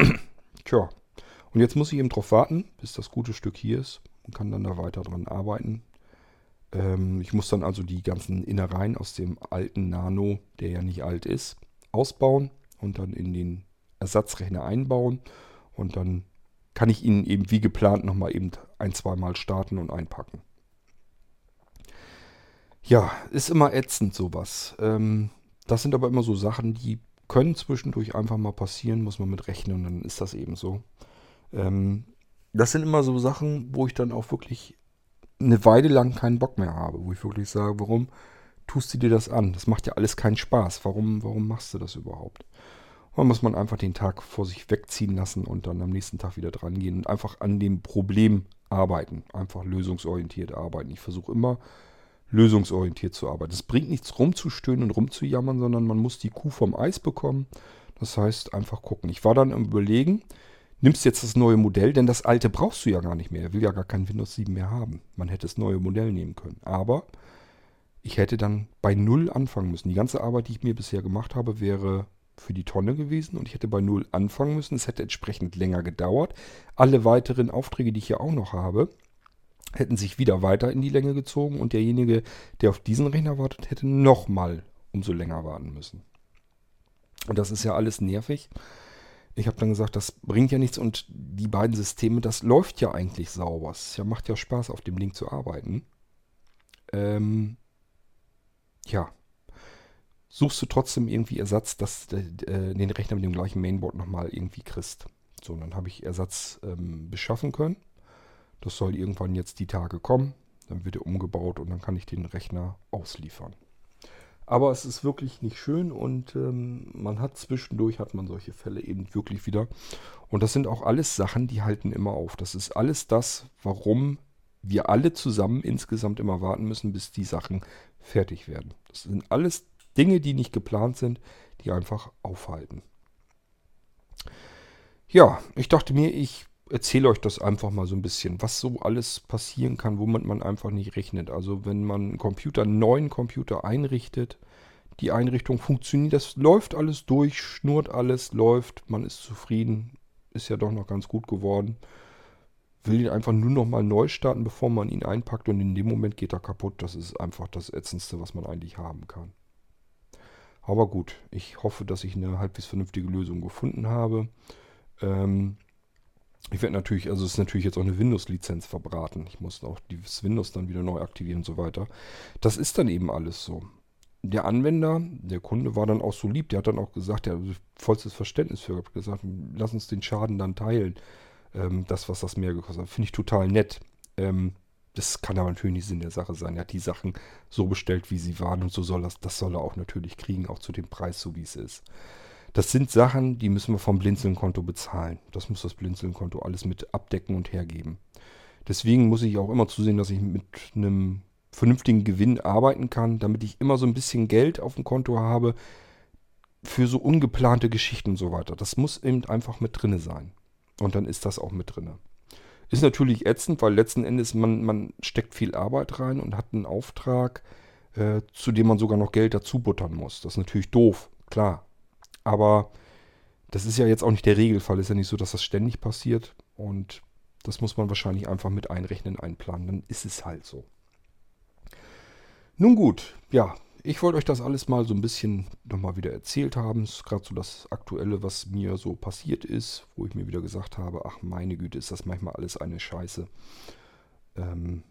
tja, 0.65 0.89
und 1.51 1.61
jetzt 1.61 1.75
muss 1.75 1.91
ich 1.93 1.99
eben 1.99 2.09
drauf 2.09 2.31
warten, 2.31 2.65
bis 2.79 2.93
das 2.93 3.09
gute 3.09 3.33
Stück 3.33 3.57
hier 3.57 3.79
ist 3.79 4.01
und 4.25 4.35
kann 4.35 4.51
dann 4.51 4.63
da 4.63 4.77
weiter 4.77 5.01
dran 5.01 5.27
arbeiten. 5.27 5.83
Ähm, 6.71 7.21
ich 7.21 7.33
muss 7.33 7.49
dann 7.49 7.63
also 7.63 7.83
die 7.83 8.03
ganzen 8.03 8.43
Innereien 8.43 8.97
aus 8.97 9.13
dem 9.13 9.37
alten 9.49 9.89
Nano, 9.89 10.39
der 10.59 10.69
ja 10.69 10.81
nicht 10.81 11.03
alt 11.03 11.25
ist, 11.25 11.57
ausbauen 11.91 12.51
und 12.79 12.99
dann 12.99 13.13
in 13.13 13.33
den 13.33 13.63
Ersatzrechner 13.99 14.63
einbauen. 14.63 15.21
Und 15.73 15.95
dann 15.95 16.23
kann 16.73 16.89
ich 16.89 17.03
ihn 17.03 17.25
eben 17.25 17.49
wie 17.51 17.61
geplant 17.61 18.03
nochmal 18.03 18.35
eben 18.35 18.51
ein, 18.79 18.93
zweimal 18.93 19.35
starten 19.35 19.77
und 19.77 19.91
einpacken. 19.91 20.41
Ja, 22.83 23.11
ist 23.31 23.49
immer 23.49 23.73
ätzend 23.73 24.13
sowas. 24.13 24.75
Ähm, 24.79 25.31
das 25.65 25.81
sind 25.81 25.95
aber 25.95 26.07
immer 26.07 26.21
so 26.21 26.35
Sachen, 26.35 26.75
die 26.75 26.99
können 27.27 27.55
zwischendurch 27.55 28.13
einfach 28.13 28.37
mal 28.37 28.51
passieren, 28.51 29.01
muss 29.01 29.17
man 29.17 29.29
mit 29.29 29.47
rechnen 29.47 29.77
und 29.77 29.83
dann 29.83 30.01
ist 30.03 30.21
das 30.21 30.35
eben 30.35 30.55
so. 30.55 30.83
Ähm, 31.51 32.05
das 32.55 32.71
sind 32.71 32.83
immer 32.83 33.03
so 33.03 33.17
Sachen, 33.19 33.69
wo 33.75 33.85
ich 33.85 33.93
dann 33.93 34.11
auch 34.11 34.31
wirklich 34.31 34.77
eine 35.39 35.63
Weile 35.65 35.89
lang 35.89 36.15
keinen 36.15 36.39
Bock 36.39 36.57
mehr 36.57 36.73
habe, 36.73 37.03
wo 37.03 37.11
ich 37.11 37.23
wirklich 37.23 37.49
sage, 37.49 37.79
warum 37.79 38.07
tust 38.65 38.93
du 38.93 38.97
dir 38.97 39.09
das 39.09 39.29
an? 39.29 39.51
Das 39.51 39.67
macht 39.67 39.87
ja 39.87 39.93
alles 39.93 40.15
keinen 40.15 40.37
Spaß. 40.37 40.85
Warum, 40.85 41.21
warum 41.21 41.47
machst 41.47 41.73
du 41.73 41.79
das 41.79 41.95
überhaupt? 41.95 42.45
Dann 43.15 43.27
muss 43.27 43.41
man 43.41 43.55
einfach 43.55 43.77
den 43.77 43.93
Tag 43.93 44.23
vor 44.23 44.45
sich 44.45 44.69
wegziehen 44.69 45.15
lassen 45.15 45.45
und 45.45 45.67
dann 45.67 45.81
am 45.81 45.89
nächsten 45.89 46.17
Tag 46.17 46.37
wieder 46.37 46.51
dran 46.51 46.79
gehen 46.79 46.97
und 46.97 47.07
einfach 47.07 47.41
an 47.41 47.59
dem 47.59 47.81
Problem 47.81 48.45
arbeiten. 48.69 49.23
Einfach 49.33 49.63
lösungsorientiert 49.65 50.53
arbeiten. 50.53 50.91
Ich 50.91 50.99
versuche 50.99 51.31
immer 51.33 51.59
lösungsorientiert 52.29 53.13
zu 53.13 53.29
arbeiten. 53.29 53.53
Es 53.53 53.63
bringt 53.63 53.89
nichts 53.89 54.17
rumzustöhnen 54.17 54.83
und 54.83 54.91
rumzujammern, 54.91 55.59
sondern 55.59 55.85
man 55.85 55.97
muss 55.97 56.19
die 56.19 56.29
Kuh 56.29 56.49
vom 56.49 56.75
Eis 56.75 56.99
bekommen. 56.99 57.47
Das 57.99 58.17
heißt, 58.17 58.53
einfach 58.53 58.81
gucken. 58.81 59.09
Ich 59.09 59.23
war 59.23 59.33
dann 59.33 59.51
im 59.51 59.65
Überlegen, 59.65 60.23
nimmst 60.81 61.05
jetzt 61.05 61.23
das 61.23 61.35
neue 61.35 61.57
Modell, 61.57 61.93
denn 61.93 62.05
das 62.05 62.23
alte 62.23 62.49
brauchst 62.49 62.85
du 62.85 62.89
ja 62.89 62.99
gar 62.99 63.15
nicht 63.15 63.31
mehr. 63.31 63.43
Er 63.43 63.53
will 63.53 63.61
ja 63.61 63.71
gar 63.71 63.83
kein 63.83 64.07
Windows 64.07 64.35
7 64.35 64.53
mehr 64.53 64.69
haben. 64.69 65.01
Man 65.15 65.27
hätte 65.27 65.47
das 65.47 65.57
neue 65.57 65.79
Modell 65.79 66.11
nehmen 66.11 66.35
können. 66.35 66.59
Aber 66.63 67.05
ich 68.01 68.17
hätte 68.17 68.37
dann 68.37 68.67
bei 68.81 68.93
Null 68.93 69.31
anfangen 69.31 69.71
müssen. 69.71 69.89
Die 69.89 69.95
ganze 69.95 70.21
Arbeit, 70.21 70.47
die 70.47 70.53
ich 70.53 70.63
mir 70.63 70.75
bisher 70.75 71.01
gemacht 71.01 71.35
habe, 71.35 71.59
wäre 71.59 72.05
für 72.37 72.53
die 72.53 72.63
Tonne 72.63 72.95
gewesen 72.95 73.37
und 73.37 73.47
ich 73.47 73.53
hätte 73.53 73.67
bei 73.67 73.81
Null 73.81 74.05
anfangen 74.11 74.55
müssen. 74.55 74.75
Es 74.75 74.87
hätte 74.87 75.03
entsprechend 75.03 75.55
länger 75.55 75.83
gedauert. 75.83 76.33
Alle 76.75 77.05
weiteren 77.05 77.49
Aufträge, 77.49 77.91
die 77.91 77.99
ich 77.99 78.07
hier 78.07 78.21
auch 78.21 78.31
noch 78.31 78.53
habe, 78.53 78.89
hätten 79.73 79.97
sich 79.97 80.19
wieder 80.19 80.41
weiter 80.41 80.71
in 80.71 80.81
die 80.81 80.89
Länge 80.89 81.13
gezogen 81.13 81.59
und 81.59 81.73
derjenige, 81.73 82.23
der 82.61 82.69
auf 82.69 82.79
diesen 82.79 83.07
Rechner 83.07 83.37
wartet, 83.37 83.69
hätte 83.69 83.87
nochmal 83.87 84.63
umso 84.91 85.11
länger 85.11 85.43
warten 85.43 85.73
müssen. 85.73 86.03
Und 87.27 87.37
das 87.37 87.51
ist 87.51 87.63
ja 87.63 87.73
alles 87.73 88.01
nervig. 88.01 88.49
Ich 89.35 89.47
habe 89.47 89.57
dann 89.57 89.69
gesagt, 89.69 89.97
das 89.97 90.13
bringt 90.13 90.51
ja 90.51 90.57
nichts 90.57 90.77
und 90.77 91.05
die 91.09 91.49
beiden 91.49 91.75
Systeme, 91.75 92.21
das 92.21 92.41
läuft 92.41 92.79
ja 92.79 92.93
eigentlich 92.93 93.29
sauber. 93.29 93.71
Es 93.71 93.97
macht 93.97 94.29
ja 94.29 94.35
Spaß, 94.37 94.69
auf 94.69 94.81
dem 94.81 94.97
Ding 94.97 95.13
zu 95.13 95.29
arbeiten. 95.29 95.85
Ähm, 96.93 97.57
ja. 98.85 99.11
Suchst 100.29 100.61
du 100.61 100.65
trotzdem 100.65 101.07
irgendwie 101.07 101.39
Ersatz, 101.39 101.75
dass 101.77 102.07
du 102.07 102.17
äh, 102.17 102.73
den 102.73 102.89
Rechner 102.89 103.15
mit 103.15 103.25
dem 103.25 103.33
gleichen 103.33 103.61
Mainboard 103.61 103.95
nochmal 103.95 104.29
irgendwie 104.29 104.61
kriegst. 104.61 105.05
So, 105.43 105.53
und 105.53 105.61
dann 105.61 105.75
habe 105.75 105.89
ich 105.89 106.03
Ersatz 106.03 106.59
ähm, 106.63 107.09
beschaffen 107.09 107.51
können. 107.51 107.77
Das 108.61 108.77
soll 108.77 108.95
irgendwann 108.95 109.35
jetzt 109.35 109.59
die 109.59 109.67
Tage 109.67 109.99
kommen. 109.99 110.33
Dann 110.69 110.85
wird 110.85 110.95
er 110.95 111.05
umgebaut 111.05 111.59
und 111.59 111.69
dann 111.69 111.81
kann 111.81 111.95
ich 111.95 112.05
den 112.05 112.25
Rechner 112.25 112.79
ausliefern. 112.91 113.53
Aber 114.45 114.71
es 114.71 114.85
ist 114.85 115.03
wirklich 115.03 115.41
nicht 115.41 115.57
schön 115.57 115.91
und 115.91 116.35
ähm, 116.35 116.91
man 116.93 117.19
hat 117.19 117.37
zwischendurch 117.37 117.99
hat 117.99 118.13
man 118.13 118.27
solche 118.27 118.53
Fälle 118.53 118.81
eben 118.81 119.13
wirklich 119.13 119.45
wieder. 119.47 119.67
Und 120.29 120.43
das 120.43 120.53
sind 120.53 120.67
auch 120.67 120.83
alles 120.83 121.15
Sachen, 121.15 121.47
die 121.47 121.63
halten 121.63 121.91
immer 121.91 122.11
auf. 122.11 122.35
Das 122.35 122.53
ist 122.53 122.71
alles 122.71 123.07
das, 123.07 123.47
warum 123.63 124.19
wir 124.61 124.89
alle 124.89 125.13
zusammen 125.13 125.61
insgesamt 125.61 126.19
immer 126.19 126.41
warten 126.41 126.65
müssen, 126.65 126.93
bis 126.93 127.11
die 127.11 127.23
Sachen 127.23 127.61
fertig 127.99 128.47
werden. 128.47 128.73
Das 128.87 129.03
sind 129.03 129.31
alles 129.31 129.65
Dinge, 129.97 130.19
die 130.19 130.33
nicht 130.33 130.53
geplant 130.53 130.97
sind, 130.97 131.19
die 131.61 131.71
einfach 131.71 132.11
aufhalten. 132.21 132.81
Ja, 135.07 135.39
ich 135.55 135.69
dachte 135.69 135.93
mir, 135.93 136.13
ich 136.13 136.45
erzähle 136.69 137.09
euch 137.09 137.19
das 137.19 137.39
einfach 137.39 137.69
mal 137.71 137.85
so 137.85 137.95
ein 137.95 138.01
bisschen, 138.01 138.41
was 138.41 138.59
so 138.59 138.79
alles 138.79 139.19
passieren 139.19 139.77
kann, 139.77 139.99
womit 139.99 140.25
man 140.25 140.41
einfach 140.41 140.71
nicht 140.71 140.95
rechnet. 140.95 141.29
Also 141.29 141.65
wenn 141.65 141.83
man 141.83 142.01
einen 142.01 142.17
Computer, 142.17 142.63
einen 142.63 142.79
neuen 142.79 143.09
Computer 143.09 143.65
einrichtet, 143.65 144.37
die 144.99 145.11
Einrichtung 145.11 145.59
funktioniert, 145.59 146.13
das 146.13 146.35
läuft 146.37 146.73
alles 146.73 147.05
durch, 147.05 147.39
schnurrt 147.39 147.89
alles, 147.89 148.33
läuft, 148.33 148.89
man 148.89 149.03
ist 149.03 149.21
zufrieden, 149.21 149.97
ist 150.31 150.49
ja 150.49 150.57
doch 150.57 150.71
noch 150.71 150.87
ganz 150.87 151.07
gut 151.07 151.27
geworden. 151.27 151.77
Will 152.83 153.01
ihn 153.01 153.09
einfach 153.09 153.31
nur 153.31 153.49
noch 153.49 153.65
mal 153.65 153.83
neu 153.83 154.07
starten, 154.07 154.43
bevor 154.43 154.69
man 154.69 154.89
ihn 154.89 155.03
einpackt 155.03 155.49
und 155.49 155.59
in 155.59 155.75
dem 155.75 155.87
Moment 155.87 156.17
geht 156.17 156.33
er 156.33 156.39
kaputt. 156.39 156.75
Das 156.77 156.95
ist 156.95 157.19
einfach 157.19 157.47
das 157.47 157.71
Ätzendste, 157.71 158.19
was 158.19 158.33
man 158.35 158.45
eigentlich 158.45 158.77
haben 158.77 159.07
kann. 159.07 159.33
Aber 160.61 160.87
gut, 160.87 161.15
ich 161.31 161.61
hoffe, 161.63 161.85
dass 161.85 162.03
ich 162.03 162.15
eine 162.15 162.39
halbwegs 162.39 162.65
vernünftige 162.65 163.07
Lösung 163.07 163.41
gefunden 163.41 163.87
habe. 163.87 164.29
Ähm, 165.01 165.57
ich 166.51 166.61
werde 166.61 166.73
natürlich, 166.73 167.09
also 167.09 167.25
es 167.25 167.33
ist 167.33 167.37
natürlich 167.37 167.65
jetzt 167.65 167.77
auch 167.77 167.81
eine 167.81 167.97
Windows-Lizenz 167.97 168.65
verbraten. 168.65 169.25
Ich 169.27 169.39
muss 169.39 169.63
auch 169.63 169.79
das 169.89 170.23
Windows 170.23 170.51
dann 170.51 170.69
wieder 170.69 170.83
neu 170.83 171.01
aktivieren 171.01 171.37
und 171.37 171.45
so 171.45 171.57
weiter. 171.57 171.87
Das 172.39 172.57
ist 172.57 172.77
dann 172.77 172.87
eben 172.87 173.09
alles 173.09 173.43
so. 173.43 173.63
Der 174.21 174.45
Anwender, 174.45 175.01
der 175.01 175.39
Kunde 175.39 175.75
war 175.75 175.85
dann 175.85 176.01
auch 176.01 176.13
so 176.13 176.27
lieb, 176.27 176.49
der 176.49 176.59
hat 176.59 176.67
dann 176.67 176.79
auch 176.79 176.91
gesagt, 176.91 177.25
der 177.25 177.33
hat 177.33 177.41
vollstes 177.75 178.13
Verständnis 178.13 178.61
für 178.61 178.83
gesagt, 178.93 179.23
lass 179.55 179.73
uns 179.73 179.87
den 179.87 180.01
Schaden 180.01 180.37
dann 180.37 180.55
teilen. 180.55 180.95
Ähm, 181.53 181.85
das, 181.87 182.09
was 182.09 182.19
das 182.19 182.37
mehr 182.37 182.53
gekostet 182.53 182.83
hat. 182.83 182.89
Finde 182.89 183.05
ich 183.05 183.11
total 183.11 183.47
nett. 183.47 183.79
Ähm, 184.17 184.53
das 184.93 185.21
kann 185.21 185.37
aber 185.37 185.49
natürlich 185.49 185.73
nicht 185.73 185.87
Sinn 185.87 185.99
der 185.99 186.11
Sache 186.11 186.33
sein. 186.35 186.55
Er 186.55 186.61
hat 186.61 186.71
die 186.71 186.79
Sachen 186.79 187.13
so 187.49 187.67
bestellt, 187.67 188.11
wie 188.11 188.17
sie 188.17 188.39
waren 188.39 188.63
und 188.63 188.71
so 188.71 188.81
soll 188.81 189.01
das, 189.01 189.19
das 189.19 189.37
soll 189.37 189.55
er 189.55 189.61
auch 189.61 189.75
natürlich 189.75 190.17
kriegen, 190.17 190.47
auch 190.47 190.59
zu 190.59 190.71
dem 190.71 190.87
Preis, 190.87 191.19
so 191.19 191.35
wie 191.35 191.43
es 191.43 191.55
ist. 191.55 191.83
Das 192.55 192.71
sind 192.71 192.89
Sachen, 192.89 193.37
die 193.37 193.49
müssen 193.49 193.73
wir 193.73 193.79
vom 193.79 193.99
Blinzeln-Konto 193.99 194.63
bezahlen. 194.63 195.19
Das 195.33 195.49
muss 195.49 195.61
das 195.63 195.73
Blinzeln-Konto 195.73 196.39
alles 196.39 196.63
mit 196.63 196.93
abdecken 196.93 197.35
und 197.35 197.51
hergeben. 197.51 197.97
Deswegen 198.65 199.09
muss 199.09 199.23
ich 199.23 199.37
auch 199.37 199.49
immer 199.49 199.67
zusehen, 199.67 199.97
dass 199.97 200.09
ich 200.09 200.21
mit 200.21 200.45
einem 200.73 201.23
vernünftigen 201.51 202.05
Gewinn 202.05 202.39
arbeiten 202.39 202.89
kann, 202.89 203.19
damit 203.19 203.43
ich 203.43 203.59
immer 203.59 203.77
so 203.77 203.85
ein 203.85 203.93
bisschen 203.93 204.29
Geld 204.29 204.61
auf 204.61 204.75
dem 204.75 204.85
Konto 204.85 205.19
habe 205.19 205.53
für 206.63 206.87
so 206.87 206.97
ungeplante 206.97 207.69
Geschichten 207.69 208.11
und 208.11 208.15
so 208.15 208.31
weiter. 208.31 208.55
Das 208.55 208.77
muss 208.77 209.03
eben 209.03 209.25
einfach 209.25 209.59
mit 209.59 209.71
drinne 209.73 209.99
sein. 209.99 210.31
Und 210.79 210.95
dann 210.95 211.07
ist 211.07 211.25
das 211.25 211.39
auch 211.39 211.51
mit 211.51 211.75
drinne. 211.75 211.97
Ist 212.69 212.83
natürlich 212.83 213.25
ätzend, 213.25 213.61
weil 213.61 213.73
letzten 213.73 214.05
Endes 214.05 214.33
man, 214.33 214.63
man 214.63 214.93
steckt 215.01 215.35
viel 215.35 215.55
Arbeit 215.55 215.99
rein 215.99 216.21
und 216.21 216.37
hat 216.37 216.53
einen 216.53 216.65
Auftrag, 216.65 217.43
äh, 217.95 218.21
zu 218.31 218.53
dem 218.53 218.67
man 218.67 218.77
sogar 218.77 218.97
noch 218.97 219.11
Geld 219.11 219.33
dazu 219.33 219.59
buttern 219.59 219.93
muss. 219.93 220.21
Das 220.21 220.35
ist 220.35 220.37
natürlich 220.37 220.71
doof, 220.71 221.09
klar. 221.29 221.64
Aber 222.25 222.71
das 223.51 223.65
ist 223.65 223.77
ja 223.77 223.87
jetzt 223.87 224.03
auch 224.03 224.11
nicht 224.11 224.25
der 224.25 224.35
Regelfall. 224.35 224.79
Ist 224.79 224.89
ja 224.89 224.95
nicht 224.95 225.07
so, 225.07 225.15
dass 225.15 225.31
das 225.31 225.43
ständig 225.43 225.79
passiert. 225.79 226.35
Und 226.57 227.01
das 227.43 227.61
muss 227.61 227.77
man 227.77 227.87
wahrscheinlich 227.87 228.27
einfach 228.27 228.49
mit 228.49 228.69
einrechnen, 228.69 229.17
einplanen. 229.17 229.67
Dann 229.67 229.83
ist 229.87 230.03
es 230.03 230.25
halt 230.25 230.45
so. 230.45 230.65
Nun 232.57 232.75
gut, 232.75 233.15
ja, 233.31 233.55
ich 233.83 234.01
wollte 234.01 234.17
euch 234.17 234.25
das 234.25 234.41
alles 234.41 234.67
mal 234.67 234.83
so 234.85 234.93
ein 234.93 235.01
bisschen 235.01 235.45
nochmal 235.63 235.95
wieder 235.95 236.11
erzählt 236.11 236.55
haben. 236.55 236.83
Es 236.83 236.95
ist 236.95 237.05
gerade 237.05 237.23
so 237.23 237.35
das 237.35 237.67
Aktuelle, 237.71 238.23
was 238.23 238.47
mir 238.47 238.77
so 238.77 238.95
passiert 238.95 239.45
ist, 239.45 239.85
wo 239.95 240.05
ich 240.05 240.15
mir 240.15 240.25
wieder 240.25 240.41
gesagt 240.41 240.77
habe, 240.77 241.05
ach 241.05 241.21
meine 241.21 241.55
Güte, 241.55 241.77
ist 241.77 241.91
das 241.91 242.05
manchmal 242.05 242.33
alles 242.35 242.57
eine 242.57 242.79
Scheiße. 242.79 243.27
Ähm, 244.37 244.83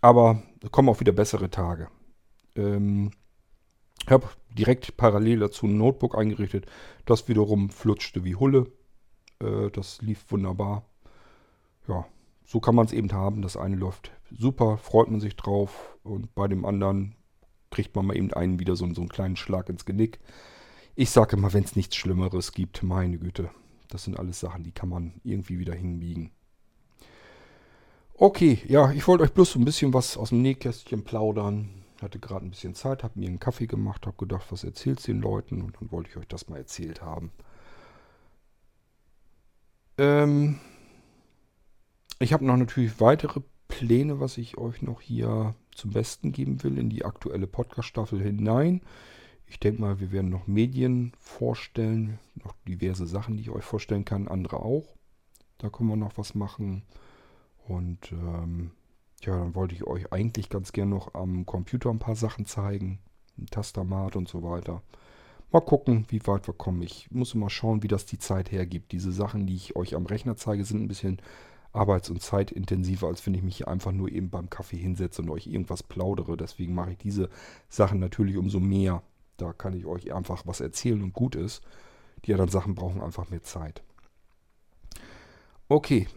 aber 0.00 0.42
es 0.62 0.70
kommen 0.70 0.88
auch 0.88 1.00
wieder 1.00 1.12
bessere 1.12 1.50
Tage. 1.50 1.88
Ähm, 2.56 3.10
ich 4.04 4.10
habe 4.10 4.28
direkt 4.56 4.96
parallel 4.96 5.40
dazu 5.40 5.66
ein 5.66 5.78
Notebook 5.78 6.16
eingerichtet. 6.16 6.66
Das 7.06 7.28
wiederum 7.28 7.70
flutschte 7.70 8.24
wie 8.24 8.36
Hulle. 8.36 8.70
Äh, 9.40 9.70
das 9.70 10.02
lief 10.02 10.24
wunderbar. 10.30 10.84
Ja, 11.88 12.06
so 12.44 12.60
kann 12.60 12.74
man 12.74 12.86
es 12.86 12.92
eben 12.92 13.12
haben. 13.12 13.42
Das 13.42 13.56
eine 13.56 13.76
läuft 13.76 14.12
super, 14.30 14.76
freut 14.78 15.10
man 15.10 15.20
sich 15.20 15.36
drauf. 15.36 15.96
Und 16.02 16.34
bei 16.34 16.48
dem 16.48 16.64
anderen 16.64 17.14
kriegt 17.70 17.94
man 17.94 18.06
mal 18.06 18.16
eben 18.16 18.32
einen 18.32 18.58
wieder 18.58 18.76
so, 18.76 18.92
so 18.92 19.00
einen 19.00 19.08
kleinen 19.08 19.36
Schlag 19.36 19.68
ins 19.68 19.84
Genick. 19.84 20.18
Ich 20.94 21.10
sage 21.10 21.36
immer, 21.36 21.52
wenn 21.52 21.64
es 21.64 21.76
nichts 21.76 21.96
Schlimmeres 21.96 22.52
gibt, 22.52 22.82
meine 22.82 23.18
Güte. 23.18 23.50
Das 23.88 24.04
sind 24.04 24.18
alles 24.18 24.40
Sachen, 24.40 24.64
die 24.64 24.72
kann 24.72 24.88
man 24.88 25.14
irgendwie 25.24 25.58
wieder 25.58 25.74
hinbiegen. 25.74 26.32
Okay, 28.14 28.60
ja, 28.68 28.92
ich 28.92 29.06
wollte 29.08 29.24
euch 29.24 29.32
bloß 29.32 29.52
so 29.52 29.58
ein 29.58 29.64
bisschen 29.64 29.94
was 29.94 30.16
aus 30.16 30.28
dem 30.28 30.42
Nähkästchen 30.42 31.02
plaudern 31.02 31.81
hatte 32.02 32.18
gerade 32.18 32.46
ein 32.46 32.50
bisschen 32.50 32.74
Zeit, 32.74 33.02
habe 33.02 33.18
mir 33.18 33.28
einen 33.28 33.40
Kaffee 33.40 33.66
gemacht, 33.66 34.06
habe 34.06 34.16
gedacht, 34.16 34.46
was 34.50 34.64
erzählst 34.64 35.06
du 35.06 35.12
den 35.12 35.20
Leuten? 35.22 35.62
Und 35.62 35.76
dann 35.80 35.90
wollte 35.90 36.10
ich 36.10 36.16
euch 36.16 36.28
das 36.28 36.48
mal 36.48 36.58
erzählt 36.58 37.02
haben. 37.02 37.32
Ähm 39.98 40.58
ich 42.18 42.32
habe 42.32 42.44
noch 42.44 42.56
natürlich 42.56 43.00
weitere 43.00 43.40
Pläne, 43.68 44.20
was 44.20 44.38
ich 44.38 44.58
euch 44.58 44.82
noch 44.82 45.00
hier 45.00 45.54
zum 45.74 45.90
Besten 45.90 46.32
geben 46.32 46.62
will, 46.62 46.78
in 46.78 46.90
die 46.90 47.04
aktuelle 47.04 47.46
Podcast-Staffel 47.46 48.22
hinein. 48.22 48.82
Ich 49.46 49.58
denke 49.58 49.80
mal, 49.80 50.00
wir 50.00 50.12
werden 50.12 50.30
noch 50.30 50.46
Medien 50.46 51.12
vorstellen, 51.18 52.18
noch 52.34 52.54
diverse 52.66 53.06
Sachen, 53.06 53.36
die 53.36 53.42
ich 53.42 53.50
euch 53.50 53.64
vorstellen 53.64 54.04
kann, 54.04 54.28
andere 54.28 54.60
auch. 54.60 54.94
Da 55.58 55.68
können 55.68 55.88
wir 55.88 55.96
noch 55.96 56.16
was 56.16 56.34
machen. 56.34 56.84
Und 57.66 58.12
ähm, 58.12 58.72
ja, 59.22 59.38
dann 59.38 59.54
wollte 59.54 59.74
ich 59.74 59.86
euch 59.86 60.12
eigentlich 60.12 60.48
ganz 60.48 60.72
gern 60.72 60.88
noch 60.88 61.14
am 61.14 61.46
Computer 61.46 61.90
ein 61.90 61.98
paar 61.98 62.16
Sachen 62.16 62.46
zeigen. 62.46 62.98
Ein 63.38 63.46
Tastamat 63.46 64.16
und 64.16 64.28
so 64.28 64.42
weiter. 64.42 64.82
Mal 65.52 65.60
gucken, 65.60 66.06
wie 66.08 66.26
weit 66.26 66.46
wir 66.46 66.54
kommen. 66.54 66.82
Ich 66.82 67.10
muss 67.10 67.34
immer 67.34 67.50
schauen, 67.50 67.82
wie 67.82 67.88
das 67.88 68.06
die 68.06 68.18
Zeit 68.18 68.50
hergibt. 68.50 68.92
Diese 68.92 69.12
Sachen, 69.12 69.46
die 69.46 69.54
ich 69.54 69.76
euch 69.76 69.94
am 69.94 70.06
Rechner 70.06 70.36
zeige, 70.36 70.64
sind 70.64 70.82
ein 70.82 70.88
bisschen 70.88 71.20
arbeits- 71.72 72.10
und 72.10 72.20
zeitintensiver, 72.20 73.06
als 73.06 73.24
wenn 73.26 73.34
ich 73.34 73.42
mich 73.42 73.58
hier 73.58 73.68
einfach 73.68 73.92
nur 73.92 74.10
eben 74.10 74.30
beim 74.30 74.50
Kaffee 74.50 74.76
hinsetze 74.76 75.22
und 75.22 75.30
euch 75.30 75.46
irgendwas 75.46 75.82
plaudere. 75.82 76.36
Deswegen 76.36 76.74
mache 76.74 76.92
ich 76.92 76.98
diese 76.98 77.28
Sachen 77.68 78.00
natürlich 78.00 78.36
umso 78.36 78.60
mehr. 78.60 79.02
Da 79.36 79.52
kann 79.52 79.74
ich 79.74 79.86
euch 79.86 80.12
einfach 80.12 80.46
was 80.46 80.60
erzählen 80.60 81.02
und 81.02 81.12
gut 81.12 81.34
ist. 81.34 81.62
Die 82.24 82.32
anderen 82.32 82.50
Sachen 82.50 82.74
brauchen 82.74 83.02
einfach 83.02 83.30
mehr 83.30 83.42
Zeit. 83.42 83.82
Okay, 85.68 86.08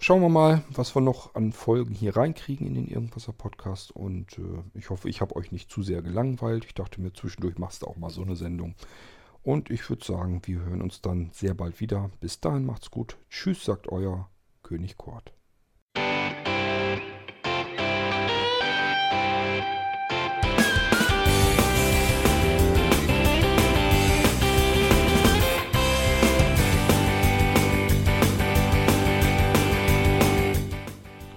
schauen 0.00 0.22
wir 0.22 0.28
mal, 0.28 0.64
was 0.70 0.94
wir 0.94 1.00
noch 1.00 1.34
an 1.34 1.52
Folgen 1.52 1.94
hier 1.94 2.16
reinkriegen 2.16 2.66
in 2.66 2.74
den 2.74 2.88
Irgendwasser 2.88 3.32
Podcast. 3.32 3.90
Und 3.90 4.38
äh, 4.38 4.62
ich 4.74 4.90
hoffe, 4.90 5.08
ich 5.08 5.20
habe 5.20 5.36
euch 5.36 5.52
nicht 5.52 5.70
zu 5.70 5.82
sehr 5.82 6.02
gelangweilt. 6.02 6.64
Ich 6.64 6.74
dachte 6.74 7.00
mir, 7.00 7.12
zwischendurch 7.12 7.58
machst 7.58 7.82
du 7.82 7.86
auch 7.86 7.96
mal 7.96 8.10
so 8.10 8.22
eine 8.22 8.36
Sendung. 8.36 8.74
Und 9.42 9.70
ich 9.70 9.88
würde 9.88 10.04
sagen, 10.04 10.42
wir 10.44 10.60
hören 10.60 10.82
uns 10.82 11.00
dann 11.00 11.30
sehr 11.32 11.54
bald 11.54 11.80
wieder. 11.80 12.10
Bis 12.20 12.40
dahin 12.40 12.66
macht's 12.66 12.90
gut. 12.90 13.16
Tschüss, 13.30 13.64
sagt 13.64 13.88
euer 13.88 14.28
König 14.62 14.96
Kurt. 14.96 15.37